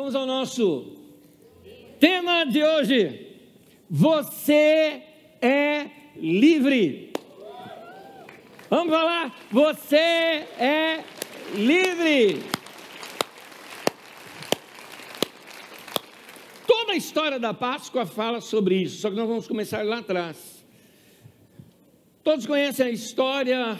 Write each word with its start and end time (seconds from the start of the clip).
Vamos 0.00 0.14
ao 0.14 0.24
nosso 0.24 0.96
tema 2.00 2.44
de 2.44 2.64
hoje. 2.64 3.36
Você 3.90 5.02
é 5.42 5.90
livre. 6.16 7.12
Vamos 8.70 8.94
falar? 8.94 9.38
Você 9.50 9.96
é 9.96 11.04
livre. 11.54 12.42
Toda 16.66 16.92
a 16.92 16.96
história 16.96 17.38
da 17.38 17.52
Páscoa 17.52 18.06
fala 18.06 18.40
sobre 18.40 18.76
isso, 18.76 19.02
só 19.02 19.10
que 19.10 19.16
nós 19.16 19.28
vamos 19.28 19.46
começar 19.46 19.84
lá 19.84 19.98
atrás. 19.98 20.64
Todos 22.24 22.46
conhecem 22.46 22.86
a 22.86 22.90
história. 22.90 23.78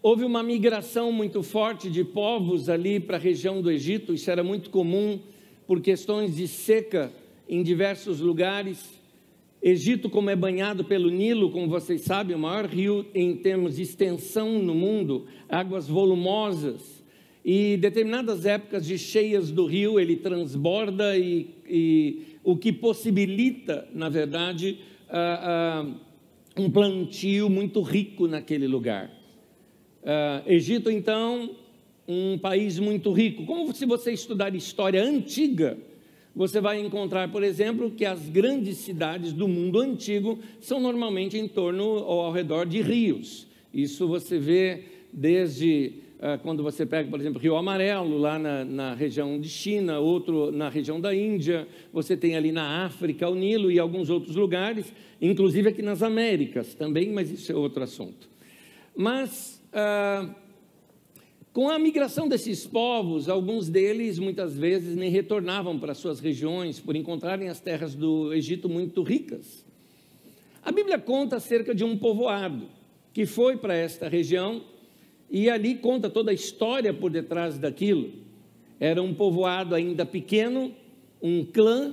Houve 0.00 0.22
uma 0.22 0.40
migração 0.44 1.10
muito 1.10 1.42
forte 1.42 1.90
de 1.90 2.04
povos 2.04 2.68
ali 2.68 3.00
para 3.00 3.16
a 3.16 3.20
região 3.20 3.60
do 3.60 3.72
Egito, 3.72 4.14
isso 4.14 4.30
era 4.30 4.44
muito 4.44 4.70
comum 4.70 5.20
por 5.68 5.82
questões 5.82 6.34
de 6.34 6.48
seca 6.48 7.12
em 7.46 7.62
diversos 7.62 8.20
lugares. 8.20 8.98
Egito, 9.62 10.08
como 10.08 10.30
é 10.30 10.34
banhado 10.34 10.82
pelo 10.82 11.10
Nilo, 11.10 11.50
como 11.50 11.68
vocês 11.68 12.00
sabem, 12.00 12.34
o 12.34 12.38
maior 12.38 12.64
rio 12.64 13.04
em 13.14 13.36
termos 13.36 13.76
de 13.76 13.82
extensão 13.82 14.62
no 14.62 14.74
mundo, 14.74 15.26
águas 15.46 15.86
volumosas. 15.86 17.04
E 17.44 17.76
determinadas 17.76 18.46
épocas 18.46 18.86
de 18.86 18.96
cheias 18.96 19.50
do 19.50 19.66
rio, 19.66 20.00
ele 20.00 20.16
transborda 20.16 21.18
e, 21.18 21.50
e 21.68 22.22
o 22.42 22.56
que 22.56 22.72
possibilita, 22.72 23.86
na 23.92 24.08
verdade, 24.08 24.78
uh, 25.10 25.86
uh, 25.86 25.94
um 26.56 26.70
plantio 26.70 27.50
muito 27.50 27.82
rico 27.82 28.26
naquele 28.26 28.66
lugar. 28.66 29.10
Uh, 30.02 30.50
Egito, 30.50 30.90
então, 30.90 31.50
um 32.08 32.38
país 32.38 32.78
muito 32.78 33.12
rico. 33.12 33.44
Como 33.44 33.70
se 33.74 33.84
você 33.84 34.12
estudar 34.12 34.54
história 34.54 35.02
antiga, 35.02 35.76
você 36.34 36.58
vai 36.58 36.80
encontrar, 36.80 37.30
por 37.30 37.42
exemplo, 37.42 37.90
que 37.90 38.06
as 38.06 38.30
grandes 38.30 38.78
cidades 38.78 39.32
do 39.32 39.46
mundo 39.46 39.78
antigo 39.78 40.38
são 40.58 40.80
normalmente 40.80 41.36
em 41.36 41.46
torno 41.46 41.84
ou 41.84 42.22
ao 42.22 42.32
redor 42.32 42.64
de 42.64 42.80
rios. 42.80 43.46
Isso 43.74 44.08
você 44.08 44.38
vê 44.38 44.84
desde 45.12 45.94
uh, 46.18 46.40
quando 46.42 46.62
você 46.62 46.86
pega, 46.86 47.10
por 47.10 47.20
exemplo, 47.20 47.40
Rio 47.40 47.56
Amarelo, 47.56 48.16
lá 48.16 48.38
na, 48.38 48.64
na, 48.64 48.94
região 48.94 49.38
de 49.38 49.48
China, 49.48 49.98
outro 49.98 50.50
na 50.50 50.70
região 50.70 50.98
da 50.98 51.14
Índia, 51.14 51.68
você 51.92 52.16
tem 52.16 52.36
ali 52.36 52.52
na 52.52 52.86
África 52.86 53.28
o 53.28 53.34
Nilo 53.34 53.70
e 53.70 53.78
alguns 53.78 54.08
outros 54.08 54.34
lugares, 54.34 54.94
inclusive 55.20 55.68
aqui 55.68 55.82
nas 55.82 56.02
Américas 56.02 56.72
também, 56.74 57.12
mas 57.12 57.30
isso 57.30 57.52
é 57.52 57.54
outro 57.54 57.82
assunto. 57.82 58.30
Mas. 58.96 59.62
Uh, 59.68 60.47
com 61.58 61.68
a 61.68 61.76
migração 61.76 62.28
desses 62.28 62.68
povos, 62.68 63.28
alguns 63.28 63.68
deles 63.68 64.20
muitas 64.20 64.56
vezes 64.56 64.94
nem 64.94 65.10
retornavam 65.10 65.76
para 65.76 65.92
suas 65.92 66.20
regiões 66.20 66.78
por 66.78 66.94
encontrarem 66.94 67.48
as 67.48 67.60
terras 67.60 67.96
do 67.96 68.32
Egito 68.32 68.68
muito 68.68 69.02
ricas. 69.02 69.66
A 70.62 70.70
Bíblia 70.70 71.00
conta 71.00 71.34
acerca 71.34 71.74
de 71.74 71.82
um 71.82 71.98
povoado 71.98 72.68
que 73.12 73.26
foi 73.26 73.56
para 73.56 73.74
esta 73.74 74.08
região 74.08 74.62
e 75.28 75.50
ali 75.50 75.74
conta 75.74 76.08
toda 76.08 76.30
a 76.30 76.32
história 76.32 76.94
por 76.94 77.10
detrás 77.10 77.58
daquilo. 77.58 78.12
Era 78.78 79.02
um 79.02 79.12
povoado 79.12 79.74
ainda 79.74 80.06
pequeno, 80.06 80.72
um 81.20 81.44
clã 81.44 81.92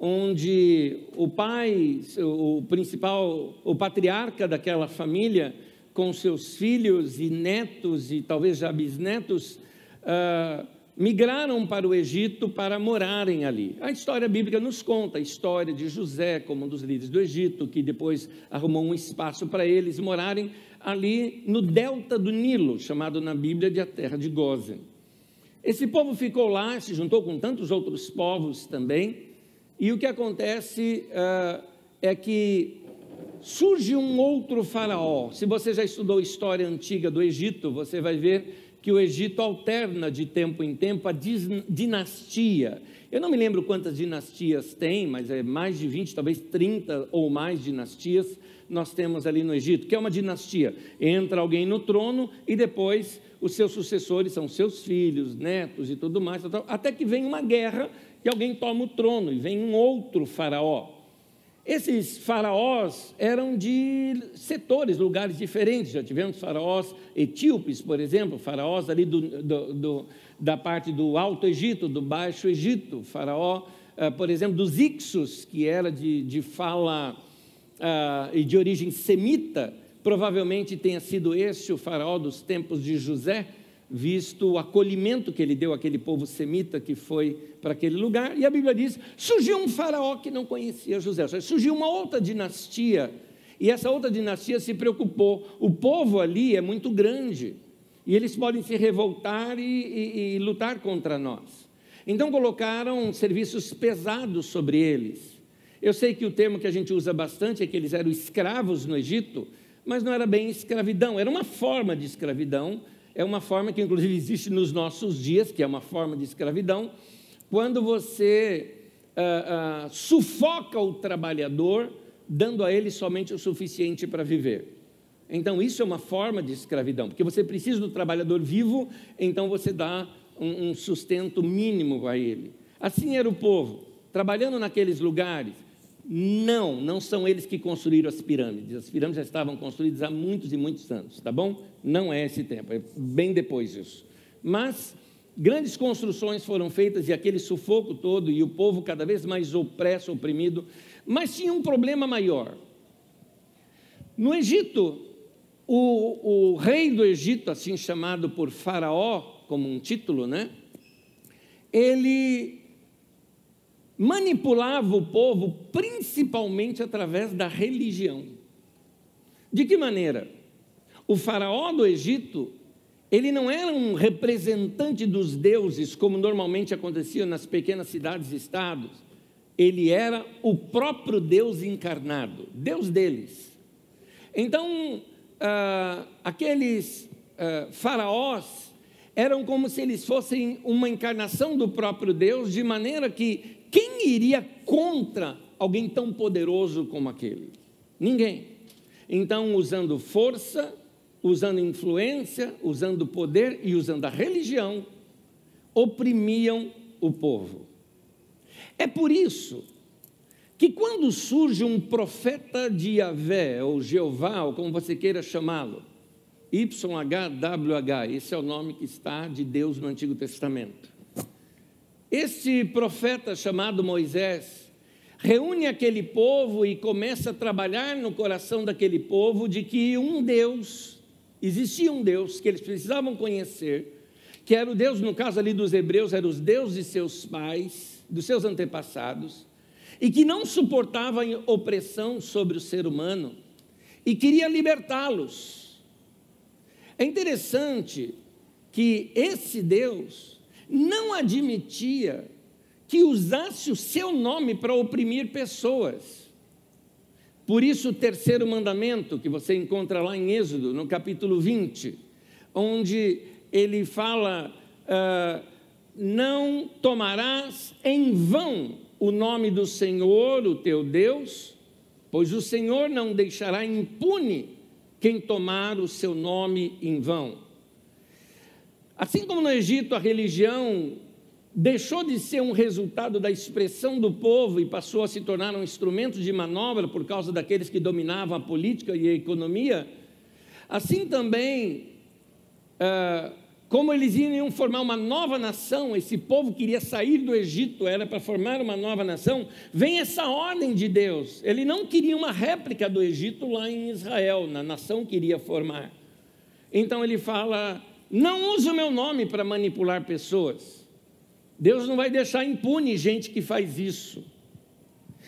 onde 0.00 1.00
o 1.14 1.28
pai, 1.28 2.00
o 2.16 2.62
principal, 2.66 3.60
o 3.62 3.74
patriarca 3.74 4.48
daquela 4.48 4.88
família, 4.88 5.54
com 5.92 6.12
seus 6.12 6.56
filhos 6.56 7.20
e 7.20 7.28
netos 7.28 8.10
e 8.10 8.22
talvez 8.22 8.58
já 8.58 8.72
bisnetos, 8.72 9.58
uh, 10.02 10.66
migraram 10.96 11.66
para 11.66 11.86
o 11.86 11.94
Egito 11.94 12.48
para 12.48 12.78
morarem 12.78 13.44
ali. 13.44 13.76
A 13.80 13.90
história 13.90 14.28
bíblica 14.28 14.60
nos 14.60 14.82
conta 14.82 15.18
a 15.18 15.20
história 15.20 15.72
de 15.72 15.88
José 15.88 16.40
como 16.40 16.66
um 16.66 16.68
dos 16.68 16.82
líderes 16.82 17.08
do 17.08 17.20
Egito, 17.20 17.66
que 17.66 17.82
depois 17.82 18.28
arrumou 18.50 18.84
um 18.84 18.94
espaço 18.94 19.46
para 19.46 19.66
eles 19.66 19.98
morarem 19.98 20.50
ali 20.80 21.42
no 21.46 21.62
delta 21.62 22.18
do 22.18 22.30
Nilo, 22.30 22.78
chamado 22.78 23.20
na 23.20 23.34
Bíblia 23.34 23.70
de 23.70 23.80
a 23.80 23.86
terra 23.86 24.16
de 24.16 24.28
Gozen. 24.28 24.80
Esse 25.62 25.86
povo 25.86 26.14
ficou 26.14 26.48
lá, 26.48 26.80
se 26.80 26.92
juntou 26.92 27.22
com 27.22 27.38
tantos 27.38 27.70
outros 27.70 28.10
povos 28.10 28.66
também, 28.66 29.30
e 29.78 29.92
o 29.92 29.98
que 29.98 30.06
acontece 30.06 31.06
uh, 31.10 31.64
é 32.00 32.14
que 32.14 32.81
surge 33.42 33.96
um 33.96 34.18
outro 34.18 34.62
faraó. 34.62 35.30
Se 35.32 35.44
você 35.44 35.74
já 35.74 35.84
estudou 35.84 36.20
história 36.20 36.66
antiga 36.66 37.10
do 37.10 37.20
Egito, 37.20 37.70
você 37.70 38.00
vai 38.00 38.16
ver 38.16 38.78
que 38.80 38.90
o 38.90 38.98
Egito 38.98 39.42
alterna 39.42 40.10
de 40.10 40.24
tempo 40.26 40.62
em 40.62 40.74
tempo 40.74 41.08
a 41.08 41.12
dinastia. 41.12 42.80
Eu 43.10 43.20
não 43.20 43.28
me 43.28 43.36
lembro 43.36 43.62
quantas 43.62 43.96
dinastias 43.96 44.74
tem, 44.74 45.06
mas 45.06 45.30
é 45.30 45.42
mais 45.42 45.78
de 45.78 45.86
20, 45.86 46.14
talvez 46.14 46.38
30 46.40 47.08
ou 47.12 47.28
mais 47.28 47.62
dinastias 47.62 48.38
nós 48.68 48.94
temos 48.94 49.26
ali 49.26 49.42
no 49.42 49.54
Egito, 49.54 49.86
que 49.86 49.94
é 49.94 49.98
uma 49.98 50.10
dinastia. 50.10 50.74
Entra 50.98 51.42
alguém 51.42 51.66
no 51.66 51.78
trono 51.80 52.30
e 52.48 52.56
depois 52.56 53.20
os 53.40 53.52
seus 53.52 53.72
sucessores 53.72 54.32
são 54.32 54.48
seus 54.48 54.82
filhos, 54.82 55.36
netos 55.36 55.90
e 55.90 55.96
tudo 55.96 56.20
mais, 56.20 56.42
até 56.66 56.90
que 56.90 57.04
vem 57.04 57.26
uma 57.26 57.42
guerra 57.42 57.90
e 58.24 58.28
alguém 58.28 58.54
toma 58.54 58.84
o 58.84 58.88
trono 58.88 59.32
e 59.32 59.38
vem 59.38 59.58
um 59.58 59.74
outro 59.74 60.24
faraó. 60.24 60.91
Esses 61.64 62.18
faraós 62.18 63.14
eram 63.16 63.56
de 63.56 64.20
setores, 64.34 64.98
lugares 64.98 65.38
diferentes. 65.38 65.92
Já 65.92 66.02
tivemos 66.02 66.38
faraós 66.40 66.92
etíopes, 67.14 67.80
por 67.80 68.00
exemplo, 68.00 68.36
faraós 68.36 68.90
ali 68.90 69.04
do, 69.04 69.20
do, 69.20 69.72
do, 69.72 70.06
da 70.40 70.56
parte 70.56 70.90
do 70.90 71.16
Alto 71.16 71.46
Egito, 71.46 71.88
do 71.88 72.02
Baixo 72.02 72.48
Egito, 72.48 73.02
faraó, 73.04 73.62
uh, 73.96 74.10
por 74.16 74.28
exemplo, 74.28 74.56
dos 74.56 74.80
Ixos, 74.80 75.44
que 75.44 75.68
era 75.68 75.92
de, 75.92 76.24
de 76.24 76.42
fala 76.42 77.16
uh, 77.78 78.36
e 78.36 78.42
de 78.42 78.56
origem 78.56 78.90
semita, 78.90 79.72
provavelmente 80.02 80.76
tenha 80.76 80.98
sido 80.98 81.32
este 81.32 81.72
o 81.72 81.78
faraó 81.78 82.18
dos 82.18 82.40
tempos 82.40 82.82
de 82.82 82.98
José, 82.98 83.46
visto 83.88 84.50
o 84.50 84.58
acolhimento 84.58 85.32
que 85.32 85.40
ele 85.40 85.54
deu 85.54 85.72
àquele 85.72 85.98
povo 85.98 86.26
semita 86.26 86.80
que 86.80 86.96
foi 86.96 87.51
para 87.62 87.72
aquele 87.72 87.96
lugar. 87.96 88.36
E 88.36 88.44
a 88.44 88.50
Bíblia 88.50 88.74
diz: 88.74 88.98
surgiu 89.16 89.56
um 89.56 89.68
faraó 89.68 90.16
que 90.16 90.30
não 90.30 90.44
conhecia 90.44 91.00
José, 91.00 91.26
surgiu 91.40 91.74
uma 91.74 91.88
outra 91.88 92.20
dinastia. 92.20 93.10
E 93.58 93.70
essa 93.70 93.88
outra 93.88 94.10
dinastia 94.10 94.58
se 94.58 94.74
preocupou. 94.74 95.46
O 95.60 95.70
povo 95.70 96.20
ali 96.20 96.56
é 96.56 96.60
muito 96.60 96.90
grande 96.90 97.54
e 98.04 98.16
eles 98.16 98.34
podem 98.34 98.60
se 98.60 98.76
revoltar 98.76 99.56
e, 99.56 99.62
e, 99.62 100.34
e 100.34 100.38
lutar 100.40 100.80
contra 100.80 101.16
nós. 101.16 101.68
Então 102.04 102.32
colocaram 102.32 103.12
serviços 103.12 103.72
pesados 103.72 104.46
sobre 104.46 104.78
eles. 104.78 105.40
Eu 105.80 105.92
sei 105.92 106.12
que 106.12 106.26
o 106.26 106.30
termo 106.32 106.58
que 106.58 106.66
a 106.66 106.70
gente 106.72 106.92
usa 106.92 107.12
bastante 107.12 107.62
é 107.62 107.66
que 107.66 107.76
eles 107.76 107.92
eram 107.92 108.10
escravos 108.10 108.84
no 108.84 108.96
Egito, 108.96 109.46
mas 109.86 110.02
não 110.02 110.12
era 110.12 110.26
bem 110.26 110.48
escravidão, 110.48 111.18
era 111.18 111.30
uma 111.30 111.44
forma 111.44 111.94
de 111.94 112.06
escravidão 112.06 112.80
é 113.14 113.24
uma 113.24 113.40
forma 113.40 113.72
que, 113.72 113.82
inclusive, 113.82 114.14
existe 114.14 114.50
nos 114.50 114.72
nossos 114.72 115.22
dias, 115.22 115.52
que 115.52 115.62
é 115.62 115.66
uma 115.66 115.80
forma 115.80 116.16
de 116.16 116.24
escravidão, 116.24 116.90
quando 117.52 117.82
você 117.82 118.76
ah, 119.14 119.84
ah, 119.84 119.88
sufoca 119.90 120.80
o 120.80 120.94
trabalhador, 120.94 121.92
dando 122.26 122.64
a 122.64 122.72
ele 122.72 122.90
somente 122.90 123.34
o 123.34 123.38
suficiente 123.38 124.06
para 124.06 124.24
viver. 124.24 124.78
Então, 125.28 125.60
isso 125.60 125.82
é 125.82 125.84
uma 125.84 125.98
forma 125.98 126.42
de 126.42 126.54
escravidão, 126.54 127.10
porque 127.10 127.22
você 127.22 127.44
precisa 127.44 127.78
do 127.78 127.90
trabalhador 127.90 128.40
vivo, 128.40 128.88
então 129.18 129.50
você 129.50 129.70
dá 129.70 130.08
um, 130.40 130.70
um 130.70 130.74
sustento 130.74 131.42
mínimo 131.42 132.08
a 132.08 132.16
ele. 132.16 132.52
Assim 132.80 133.18
era 133.18 133.28
o 133.28 133.34
povo, 133.34 133.84
trabalhando 134.10 134.58
naqueles 134.58 134.98
lugares, 134.98 135.52
não, 136.08 136.80
não 136.80 137.02
são 137.02 137.28
eles 137.28 137.44
que 137.44 137.58
construíram 137.58 138.08
as 138.08 138.22
pirâmides. 138.22 138.76
As 138.76 138.88
pirâmides 138.88 139.16
já 139.16 139.22
estavam 139.24 139.58
construídas 139.58 140.00
há 140.00 140.10
muitos 140.10 140.54
e 140.54 140.56
muitos 140.56 140.90
anos, 140.90 141.20
tá 141.20 141.30
bom? 141.30 141.62
Não 141.84 142.10
é 142.10 142.24
esse 142.24 142.44
tempo, 142.44 142.72
é 142.72 142.80
bem 142.96 143.34
depois 143.34 143.74
disso. 143.74 144.06
Mas 144.42 144.96
grandes 145.36 145.76
construções 145.76 146.44
foram 146.44 146.70
feitas 146.70 147.08
e 147.08 147.12
aquele 147.12 147.38
sufoco 147.38 147.94
todo 147.94 148.30
e 148.30 148.42
o 148.42 148.48
povo 148.48 148.82
cada 148.82 149.04
vez 149.04 149.24
mais 149.24 149.54
opresso, 149.54 150.12
oprimido. 150.12 150.66
Mas 151.06 151.36
tinha 151.36 151.52
um 151.52 151.62
problema 151.62 152.06
maior. 152.06 152.56
No 154.16 154.34
Egito, 154.34 155.06
o, 155.66 156.52
o 156.52 156.56
rei 156.56 156.90
do 156.90 157.04
Egito, 157.04 157.50
assim 157.50 157.76
chamado 157.76 158.30
por 158.30 158.50
Faraó, 158.50 159.20
como 159.48 159.68
um 159.68 159.78
título, 159.78 160.26
né? 160.26 160.50
Ele 161.72 162.62
manipulava 163.96 164.96
o 164.96 165.06
povo 165.06 165.56
principalmente 165.70 166.82
através 166.82 167.32
da 167.32 167.46
religião. 167.46 168.24
De 169.52 169.64
que 169.64 169.76
maneira? 169.76 170.28
O 171.06 171.16
faraó 171.16 171.72
do 171.72 171.86
Egito, 171.86 172.52
ele 173.12 173.30
não 173.30 173.50
era 173.50 173.70
um 173.70 173.92
representante 173.92 175.04
dos 175.04 175.36
deuses, 175.36 175.94
como 175.94 176.16
normalmente 176.16 176.72
acontecia 176.72 177.26
nas 177.26 177.44
pequenas 177.44 177.88
cidades-estados. 177.88 178.90
Ele 179.58 179.90
era 179.90 180.24
o 180.42 180.56
próprio 180.56 181.20
Deus 181.20 181.62
encarnado, 181.62 182.48
Deus 182.54 182.88
deles. 182.88 183.52
Então, 184.34 185.02
ah, 185.38 186.06
aqueles 186.24 187.06
ah, 187.36 187.68
faraós, 187.70 188.72
eram 189.14 189.44
como 189.44 189.68
se 189.68 189.82
eles 189.82 190.06
fossem 190.06 190.60
uma 190.64 190.88
encarnação 190.88 191.54
do 191.54 191.68
próprio 191.68 192.14
Deus, 192.14 192.50
de 192.50 192.62
maneira 192.62 193.10
que 193.10 193.58
quem 193.70 194.08
iria 194.08 194.40
contra 194.64 195.36
alguém 195.58 195.86
tão 195.86 196.10
poderoso 196.14 196.86
como 196.86 197.10
aquele? 197.10 197.50
Ninguém. 198.00 198.46
Então, 199.06 199.54
usando 199.54 199.98
força, 199.98 200.74
usando 201.22 201.60
influência, 201.60 202.54
usando 202.62 203.06
poder 203.06 203.60
e 203.62 203.74
usando 203.74 204.04
a 204.04 204.10
religião, 204.10 204.84
oprimiam 205.74 206.72
o 207.00 207.12
povo. 207.12 207.66
É 208.76 208.86
por 208.86 209.10
isso 209.10 209.64
que 210.58 210.70
quando 210.70 211.10
surge 211.10 211.64
um 211.64 211.80
profeta 211.80 212.70
de 212.70 212.98
Yahvé, 212.98 213.62
ou 213.62 213.82
Jeová, 213.82 214.44
ou 214.44 214.52
como 214.52 214.70
você 214.70 214.94
queira 214.94 215.22
chamá-lo, 215.22 215.82
YHWH, 216.52 218.12
esse 218.14 218.34
é 218.34 218.38
o 218.38 218.42
nome 218.42 218.74
que 218.74 218.84
está 218.84 219.26
de 219.26 219.42
Deus 219.42 219.78
no 219.78 219.88
Antigo 219.88 220.14
Testamento. 220.14 220.92
Este 222.10 222.64
profeta 222.64 223.34
chamado 223.34 223.82
Moisés 223.82 224.70
reúne 225.16 225.66
aquele 225.66 226.02
povo 226.02 226.66
e 226.66 226.76
começa 226.76 227.30
a 227.30 227.34
trabalhar 227.34 227.96
no 227.96 228.12
coração 228.12 228.64
daquele 228.64 228.98
povo 228.98 229.48
de 229.48 229.62
que 229.62 229.96
um 229.96 230.22
Deus, 230.22 230.98
existia 231.42 231.92
um 231.92 232.02
Deus 232.02 232.40
que 232.40 232.48
eles 232.48 232.60
precisavam 232.60 233.16
conhecer, 233.16 234.06
que 234.44 234.54
era 234.54 234.70
o 234.70 234.74
Deus, 234.74 235.00
no 235.00 235.14
caso 235.14 235.38
ali 235.40 235.52
dos 235.52 235.72
hebreus, 235.72 236.12
era 236.12 236.26
os 236.26 236.40
deuses 236.40 236.76
de 236.76 236.84
seus 236.84 237.26
pais, 237.26 238.04
dos 238.08 238.24
seus 238.24 238.44
antepassados, 238.44 239.46
e 240.00 240.10
que 240.10 240.24
não 240.24 240.46
suportava 240.46 241.22
opressão 241.46 242.20
sobre 242.20 242.56
o 242.56 242.60
ser 242.60 242.86
humano 242.86 243.36
e 244.04 244.14
queria 244.14 244.48
libertá-los 244.48 245.62
é 246.98 247.04
interessante 247.04 248.14
que 248.70 249.10
esse 249.14 249.62
Deus 249.62 250.40
não 250.68 251.12
admitia 251.12 252.30
que 252.86 253.02
usasse 253.02 253.72
o 253.72 253.76
seu 253.76 254.12
nome 254.12 254.54
para 254.54 254.72
oprimir 254.72 255.32
pessoas. 255.32 256.21
Por 257.46 257.64
isso, 257.64 257.88
o 257.88 257.92
terceiro 257.92 258.46
mandamento, 258.46 259.18
que 259.18 259.28
você 259.28 259.54
encontra 259.54 260.00
lá 260.00 260.16
em 260.16 260.32
Êxodo, 260.32 260.72
no 260.72 260.86
capítulo 260.86 261.40
20, 261.40 261.98
onde 262.54 263.20
ele 263.50 263.84
fala: 263.84 264.52
uh, 264.84 265.44
Não 265.96 266.70
tomarás 266.80 267.74
em 267.84 268.12
vão 268.14 268.78
o 268.98 269.10
nome 269.10 269.50
do 269.50 269.66
Senhor, 269.66 270.46
o 270.46 270.54
teu 270.54 270.84
Deus, 270.84 271.54
pois 272.10 272.32
o 272.32 272.40
Senhor 272.40 272.88
não 272.88 273.12
deixará 273.12 273.64
impune 273.64 274.50
quem 275.00 275.20
tomar 275.20 275.80
o 275.80 275.88
seu 275.88 276.14
nome 276.14 276.78
em 276.80 277.00
vão. 277.00 277.38
Assim 278.96 279.26
como 279.26 279.40
no 279.40 279.50
Egito 279.50 279.96
a 279.96 279.98
religião 279.98 280.92
deixou 281.54 282.02
de 282.02 282.18
ser 282.18 282.40
um 282.40 282.52
resultado 282.52 283.20
da 283.20 283.30
expressão 283.30 284.00
do 284.00 284.10
povo 284.12 284.60
e 284.60 284.66
passou 284.66 285.02
a 285.02 285.08
se 285.08 285.20
tornar 285.20 285.54
um 285.54 285.62
instrumento 285.62 286.18
de 286.18 286.32
manobra 286.32 286.88
por 286.88 287.04
causa 287.04 287.30
daqueles 287.30 287.68
que 287.68 287.78
dominavam 287.78 288.36
a 288.36 288.40
política 288.40 288.96
e 288.96 289.08
a 289.08 289.12
economia, 289.12 289.86
assim 290.68 291.06
também 291.06 291.88
uh, 292.80 293.42
como 293.72 293.90
eles 293.90 294.14
iam 294.16 294.50
formar 294.50 294.82
uma 294.82 294.98
nova 294.98 295.38
nação, 295.38 295.96
esse 295.96 296.18
povo 296.18 296.52
queria 296.52 296.78
sair 296.78 297.16
do 297.16 297.34
Egito, 297.34 297.88
era 297.88 298.06
para 298.06 298.20
formar 298.20 298.60
uma 298.60 298.76
nova 298.76 299.02
nação, 299.02 299.48
vem 299.72 299.98
essa 299.98 300.28
ordem 300.28 300.74
de 300.74 300.88
Deus. 300.88 301.42
Ele 301.42 301.64
não 301.64 301.86
queria 301.86 302.14
uma 302.14 302.30
réplica 302.30 302.86
do 302.86 303.02
Egito 303.02 303.50
lá 303.50 303.70
em 303.70 303.88
Israel, 303.88 304.46
na 304.46 304.62
nação 304.62 305.06
que 305.06 305.16
iria 305.16 305.38
formar. 305.38 305.90
Então 306.70 307.02
ele 307.02 307.16
fala: 307.16 307.82
não 308.10 308.54
use 308.54 308.68
o 308.68 308.74
meu 308.74 308.90
nome 308.90 309.24
para 309.24 309.42
manipular 309.42 310.04
pessoas. 310.04 310.81
Deus 311.62 311.86
não 311.86 311.94
vai 311.94 312.10
deixar 312.10 312.44
impune 312.44 312.96
gente 312.96 313.30
que 313.30 313.40
faz 313.40 313.78
isso. 313.78 314.24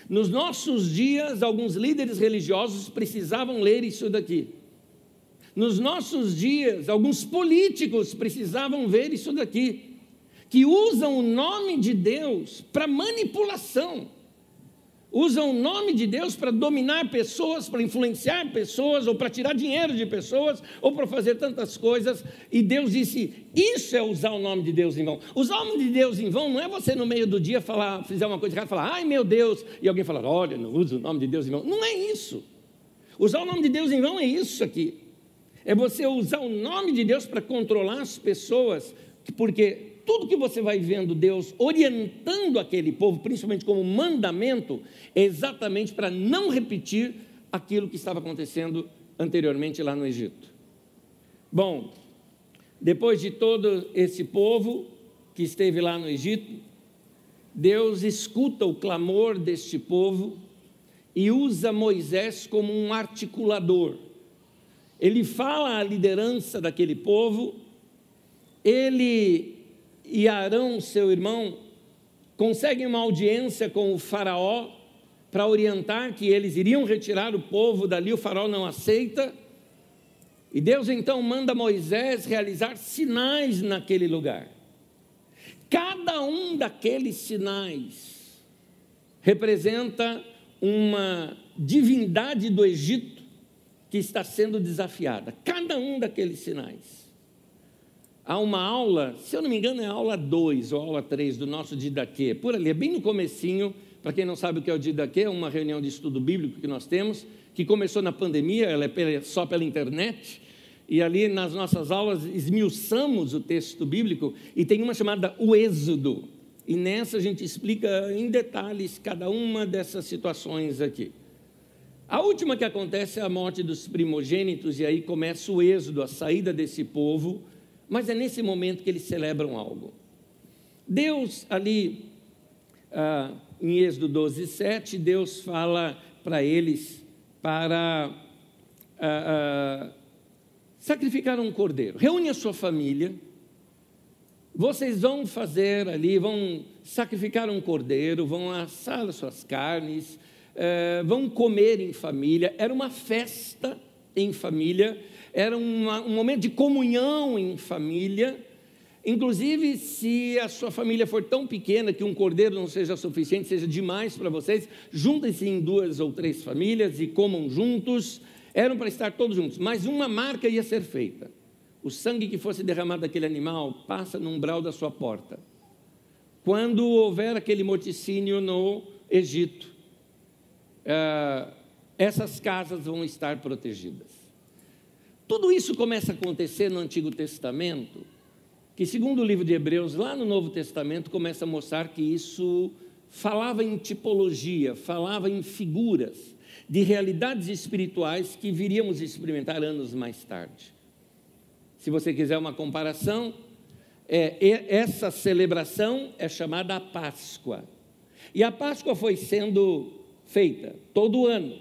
Nos 0.09 0.29
nossos 0.29 0.91
dias, 0.91 1.45
alguns 1.45 1.77
líderes 1.77 2.19
religiosos 2.19 2.89
precisavam 2.89 3.61
ler 3.61 3.85
isso 3.85 4.11
daqui. 4.11 4.49
Nos 5.55 5.79
nossos 5.79 6.37
dias, 6.37 6.89
alguns 6.89 7.25
políticos 7.25 8.15
precisavam 8.15 8.89
ver 8.89 9.13
isso 9.13 9.33
daqui, 9.33 9.95
que 10.51 10.67
usam 10.67 11.21
o 11.21 11.23
nome 11.23 11.79
de 11.79 11.95
Deus 11.95 12.65
para 12.73 12.89
manipulação, 12.89 14.09
usam 15.15 15.51
o 15.51 15.53
nome 15.53 15.95
de 15.95 16.09
Deus 16.09 16.35
para 16.35 16.51
dominar 16.51 17.09
pessoas, 17.09 17.69
para 17.69 17.81
influenciar 17.81 18.51
pessoas, 18.53 19.07
ou 19.07 19.15
para 19.15 19.31
tirar 19.31 19.55
dinheiro 19.55 19.95
de 19.95 20.05
pessoas, 20.05 20.61
ou 20.83 20.91
para 20.91 21.07
fazer 21.07 21.37
tantas 21.37 21.77
coisas, 21.77 22.25
e 22.51 22.61
Deus 22.61 22.91
disse: 22.91 23.47
Isso 23.55 23.97
é 23.97 24.03
usar 24.03 24.33
o 24.33 24.41
nome 24.41 24.65
de 24.65 24.73
Deus 24.73 24.99
em 24.99 25.05
vão. 25.05 25.21
Usar 25.37 25.61
o 25.61 25.67
nome 25.67 25.85
de 25.85 25.91
Deus 25.91 26.19
em 26.19 26.29
vão 26.29 26.49
não 26.49 26.61
é 26.61 26.67
você 26.67 26.97
no 26.97 27.07
meio 27.07 27.29
do 27.29 27.39
dia 27.39 27.61
falar, 27.61 28.03
fizer 28.03 28.27
uma 28.27 28.41
coisa 28.41 28.57
errada, 28.57 28.69
falar, 28.69 28.91
ai 28.93 29.05
meu 29.05 29.23
Deus, 29.23 29.65
e 29.81 29.89
alguém 29.89 30.03
falar, 30.03 30.25
olha, 30.25 30.59
não 30.59 30.73
usa 30.73 30.97
o 30.97 30.99
nome 30.99 31.21
de 31.21 31.29
Deus 31.29 31.47
em 31.47 31.51
vão. 31.51 31.63
Não 31.63 31.85
é 31.85 31.95
isso. 31.95 32.43
Usar 33.17 33.41
o 33.41 33.47
nome 33.47 33.63
de 33.63 33.69
Deus 33.69 33.93
em 33.93 34.01
vão 34.01 34.19
é 34.19 34.25
isso 34.25 34.65
aqui. 34.65 34.99
É 35.65 35.75
você 35.75 36.05
usar 36.07 36.41
o 36.41 36.49
nome 36.49 36.93
de 36.93 37.05
Deus 37.05 37.25
para 37.25 37.41
controlar 37.41 38.03
as 38.03 38.19
pessoas, 38.19 38.93
porque 39.37 39.94
tudo 40.05 40.29
que 40.29 40.37
você 40.37 40.61
vai 40.61 40.79
vendo 40.79 41.15
Deus 41.15 41.55
orientando 41.59 42.59
aquele 42.59 42.93
povo, 42.93 43.21
principalmente 43.21 43.65
como 43.65 43.83
mandamento, 43.83 44.81
é 45.15 45.23
exatamente 45.23 45.93
para 45.93 46.11
não 46.11 46.49
repetir 46.49 47.15
aquilo 47.51 47.89
que 47.89 47.97
estava 47.97 48.19
acontecendo 48.19 48.89
anteriormente 49.19 49.83
lá 49.83 49.95
no 49.95 50.07
Egito. 50.07 50.53
Bom, 51.51 51.93
depois 52.81 53.21
de 53.21 53.31
todo 53.31 53.87
esse 53.95 54.25
povo 54.25 54.87
que 55.35 55.43
esteve 55.43 55.81
lá 55.81 55.99
no 55.99 56.09
Egito, 56.09 56.61
Deus 57.55 58.03
escuta 58.03 58.67
o 58.67 58.75
clamor 58.75 59.39
deste 59.39 59.79
povo 59.79 60.39
e 61.15 61.31
usa 61.31 61.73
Moisés 61.73 62.47
como 62.47 62.73
um 62.73 62.93
articulador 62.93 63.97
ele 65.05 65.25
fala 65.25 65.79
a 65.79 65.83
liderança 65.83 66.61
daquele 66.61 66.95
povo, 66.95 67.57
ele 68.65 69.64
e 70.05 70.29
Arão, 70.29 70.81
seu 70.81 71.11
irmão, 71.11 71.59
conseguem 72.37 72.87
uma 72.87 72.99
audiência 72.99 73.71
com 73.71 73.95
o 73.95 73.99
Faraó 73.99 74.71
para 75.31 75.47
orientar 75.47 76.15
que 76.15 76.29
eles 76.29 76.57
iriam 76.57 76.85
retirar 76.85 77.35
o 77.35 77.41
povo 77.41 77.89
dali, 77.89 78.13
o 78.13 78.17
Faraó 78.17 78.47
não 78.47 78.65
aceita. 78.65 79.35
E 80.53 80.61
Deus 80.61 80.89
então 80.89 81.21
manda 81.21 81.55
Moisés 81.55 82.25
realizar 82.25 82.77
sinais 82.77 83.61
naquele 83.61 84.07
lugar. 84.07 84.49
Cada 85.69 86.23
um 86.23 86.57
daqueles 86.57 87.17
sinais 87.17 88.45
representa 89.21 90.23
uma 90.61 91.37
divindade 91.59 92.49
do 92.51 92.65
Egito 92.65 93.23
que 93.91 93.99
está 93.99 94.23
sendo 94.23 94.61
desafiada. 94.61 95.35
Cada 95.45 95.77
um 95.79 95.99
daqueles 95.99 96.39
sinais. 96.41 97.04
Há 98.27 98.39
uma 98.39 98.63
aula, 98.63 99.15
se 99.19 99.37
eu 99.37 99.43
não 99.43 99.51
me 99.51 99.59
engano, 99.59 99.83
é 99.83 99.87
a 99.87 99.93
aula 99.93 100.17
2 100.17 100.73
ou 100.73 100.81
aula 100.81 101.03
3 101.03 101.37
do 101.37 101.47
nosso 101.47 101.77
Didaquê, 101.77 102.35
por 102.35 102.55
ali, 102.55 102.71
é 102.71 102.75
bem 102.75 102.91
no 102.91 103.03
comecinho, 103.03 103.75
para 104.03 104.15
quem 104.15 104.25
não 104.25 104.35
sabe 104.35 104.61
o 104.61 104.63
que 104.63 104.71
é 104.71 104.75
o 104.75 104.79
Didaquê, 104.79 105.21
é 105.21 105.29
uma 105.29 105.51
reunião 105.51 105.79
de 105.79 105.89
estudo 105.89 106.19
bíblico 106.19 106.59
que 106.59 106.67
nós 106.67 106.87
temos, 106.87 107.27
que 107.55 107.67
começou 107.67 108.01
na 108.01 108.13
pandemia, 108.13 108.65
ela 108.65 108.87
é 108.87 109.21
só 109.21 109.45
pela 109.45 109.63
internet, 109.63 110.41
e 110.89 111.03
ali 111.03 111.29
nas 111.29 111.53
nossas 111.53 111.91
aulas 111.91 112.25
esmiuçamos 112.25 113.35
o 113.35 113.41
texto 113.41 113.85
bíblico, 113.85 114.33
e 114.57 114.65
tem 114.65 114.81
uma 114.83 114.95
chamada 114.95 115.35
O 115.39 115.55
Êxodo, 115.55 116.25
e 116.67 116.77
nessa 116.77 117.19
a 117.19 117.21
gente 117.21 117.45
explica 117.45 118.11
em 118.11 118.31
detalhes 118.31 118.99
cada 118.99 119.29
uma 119.29 119.67
dessas 119.67 120.07
situações 120.07 120.81
aqui. 120.81 121.13
A 122.09 122.23
última 122.23 122.57
que 122.57 122.65
acontece 122.65 123.21
é 123.21 123.23
a 123.23 123.29
morte 123.29 123.63
dos 123.63 123.87
primogênitos, 123.87 124.81
e 124.81 124.87
aí 124.87 125.03
começa 125.03 125.53
o 125.53 125.61
êxodo, 125.61 126.03
a 126.03 126.07
saída 126.07 126.55
desse 126.55 126.85
povo, 126.85 127.43
mas 127.89 128.09
é 128.09 128.15
nesse 128.15 128.43
momento 128.43 128.83
que 128.83 128.91
eles 128.91 129.03
celebram 129.03 129.57
algo. 129.57 129.93
Deus, 130.87 131.47
ali 131.49 132.07
ah, 132.93 133.33
em 133.61 133.79
Êxodo 133.79 134.09
12, 134.09 134.47
7, 134.47 134.99
Deus 134.99 135.41
fala 135.41 135.99
para 136.23 136.43
eles 136.43 137.03
para 137.41 138.11
ah, 138.99 139.01
ah, 139.01 139.93
sacrificar 140.79 141.41
um 141.41 141.51
cordeiro. 141.51 141.99
Reúne 141.99 142.29
a 142.29 142.35
sua 142.35 142.53
família, 142.53 143.15
vocês 144.55 145.03
vão 145.03 145.27
fazer 145.27 145.89
ali, 145.89 146.19
vão 146.19 146.65
sacrificar 146.85 147.51
um 147.51 147.61
cordeiro, 147.61 148.25
vão 148.27 148.53
assar 148.53 149.01
as 149.09 149.17
suas 149.17 149.43
carnes, 149.43 150.19
é, 150.55 151.03
vão 151.05 151.29
comer 151.29 151.81
em 151.81 151.93
família, 151.93 152.55
era 152.57 152.73
uma 152.73 152.89
festa 152.89 153.77
em 154.15 154.33
família, 154.33 154.97
era 155.35 155.59
uma, 155.59 156.01
um 156.01 156.15
momento 156.15 156.43
de 156.43 156.51
comunhão 156.51 157.37
em 157.37 157.57
família. 157.57 158.39
Inclusive, 159.05 159.77
se 159.77 160.39
a 160.39 160.49
sua 160.49 160.71
família 160.71 161.09
for 161.09 161.25
tão 161.25 161.45
pequena 161.45 161.93
que 161.93 162.05
um 162.05 162.15
cordeiro 162.15 162.55
não 162.55 162.69
seja 162.69 162.97
suficiente, 162.97 163.49
seja 163.49 163.67
demais 163.67 164.17
para 164.17 164.31
vocês, 164.31 164.69
juntem-se 164.93 165.47
em 165.47 165.61
duas 165.61 165.99
ou 165.99 166.13
três 166.13 166.45
famílias 166.45 167.01
e 167.01 167.09
comam 167.09 167.51
juntos. 167.51 168.21
Eram 168.55 168.79
para 168.79 168.87
estar 168.87 169.11
todos 169.11 169.37
juntos, 169.37 169.59
mas 169.59 169.85
uma 169.85 170.07
marca 170.07 170.49
ia 170.49 170.63
ser 170.63 170.83
feita. 170.83 171.31
o 171.83 171.91
sangue 171.91 172.29
que 172.29 172.39
fosse 172.39 172.63
derramado 172.63 173.03
daquele 173.03 173.27
animal 173.27 173.85
passa 173.87 174.19
no 174.19 174.31
umbral 174.31 174.63
da 174.63 174.73
sua 174.73 174.91
porta. 174.91 175.39
Quando 176.43 176.87
houver 176.87 177.37
aquele 177.37 177.63
morticínio 177.63 178.41
no 178.41 178.83
Egito, 179.11 179.67
uh, 180.87 181.53
essas 181.99 182.41
casas 182.41 182.87
vão 182.87 183.05
estar 183.05 183.43
protegidas. 183.43 184.24
Tudo 185.27 185.51
isso 185.51 185.75
começa 185.75 186.13
a 186.13 186.15
acontecer 186.15 186.71
no 186.71 186.79
Antigo 186.79 187.11
Testamento, 187.11 188.07
que, 188.77 188.85
segundo 188.85 189.23
o 189.23 189.25
livro 189.25 189.45
de 189.45 189.55
Hebreus, 189.55 189.95
lá 189.95 190.15
no 190.15 190.27
Novo 190.27 190.51
Testamento, 190.51 191.11
começa 191.11 191.45
a 191.45 191.49
mostrar 191.49 191.89
que 191.89 192.03
isso 192.03 192.71
falava 193.09 193.65
em 193.65 193.79
tipologia, 193.79 194.75
falava 194.77 195.31
em 195.31 195.43
figuras 195.43 196.35
de 196.69 196.83
realidades 196.83 197.49
espirituais 197.49 198.37
que 198.37 198.51
viríamos 198.51 199.01
experimentar 199.01 199.63
anos 199.63 199.95
mais 199.95 200.23
tarde. 200.25 200.75
Se 201.79 201.91
você 201.91 202.13
quiser 202.13 202.37
uma 202.37 202.53
comparação, 202.53 203.33
é, 204.07 204.37
essa 204.69 205.11
celebração 205.11 206.13
é 206.19 206.29
chamada 206.29 206.77
a 206.77 206.81
Páscoa. 206.81 207.65
E 208.35 208.43
a 208.43 208.53
Páscoa 208.53 208.95
foi 208.95 209.17
sendo 209.17 210.05
feita 210.27 210.77
todo 210.93 211.27
ano 211.27 211.59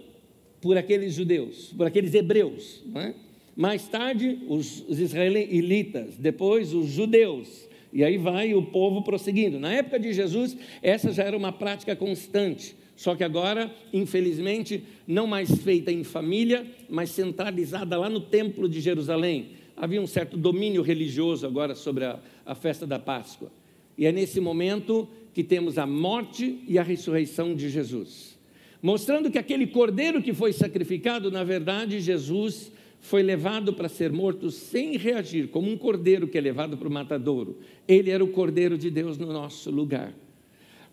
por 0.60 0.78
aqueles 0.78 1.14
judeus, 1.14 1.74
por 1.78 1.88
aqueles 1.88 2.14
hebreus. 2.14 2.84
É? 2.96 3.14
Mais 3.56 3.88
tarde, 3.88 4.40
os, 4.48 4.84
israelitas, 4.90 6.16
depois 6.18 6.74
os 6.74 6.88
judeus. 6.88 7.70
E 7.92 8.04
aí 8.04 8.18
vai 8.18 8.56
o 8.56 8.64
povo 8.64 9.04
prosseguindo. 9.04 9.60
Na 9.60 9.72
época 9.72 10.00
de 10.00 10.12
Jesus, 10.12 10.58
essa 10.82 11.12
já 11.12 11.24
era 11.24 11.38
uma 11.38 11.52
prática 11.52 11.96
constante. 11.96 12.76
Só 12.96 13.16
que 13.16 13.24
agora, 13.24 13.74
infelizmente, 13.92 14.84
não 15.08 15.28
mais 15.28 15.56
feita 15.62 15.92
em 15.92 16.04
família, 16.04 16.66
mas 16.90 17.12
centralizada 17.12 17.98
lá 17.98 18.10
no 18.10 18.20
templo 18.20 18.68
de 18.68 18.80
Jerusalém. 18.82 19.52
Havia 19.76 20.02
um 20.02 20.08
certo 20.08 20.38
domínio 20.38 20.82
religioso 20.82 21.46
agora 21.46 21.76
sobre 21.76 22.06
a, 22.06 22.20
a 22.46 22.56
festa 22.56 22.88
da 22.88 22.98
Páscoa. 22.98 23.52
E 23.98 24.06
é 24.06 24.12
nesse 24.12 24.40
momento 24.40 25.08
que 25.34 25.44
temos 25.44 25.78
a 25.78 25.86
morte 25.86 26.60
e 26.68 26.78
a 26.78 26.84
ressurreição 26.84 27.56
de 27.56 27.70
Jesus. 27.70 28.38
Mostrando 28.82 29.32
que 29.32 29.38
aquele 29.38 29.68
cordeiro 29.68 30.22
que 30.22 30.34
foi 30.34 30.52
sacrificado, 30.52 31.32
na 31.32 31.44
verdade, 31.44 32.00
Jesus 32.00 32.72
foi 33.04 33.22
levado 33.22 33.74
para 33.74 33.90
ser 33.90 34.14
morto 34.14 34.50
sem 34.50 34.96
reagir, 34.96 35.50
como 35.50 35.70
um 35.70 35.78
cordeiro 35.78 36.26
que 36.26 36.38
é 36.38 36.42
levado 36.42 36.78
para 36.78 36.88
o 36.88 36.92
matadouro. 36.92 37.60
Ele 37.86 38.10
era 38.10 38.24
o 38.24 38.30
cordeiro 38.30 38.78
de 38.78 38.90
Deus 38.90 39.18
no 39.18 39.28
nosso 39.28 39.70
lugar. 39.70 40.14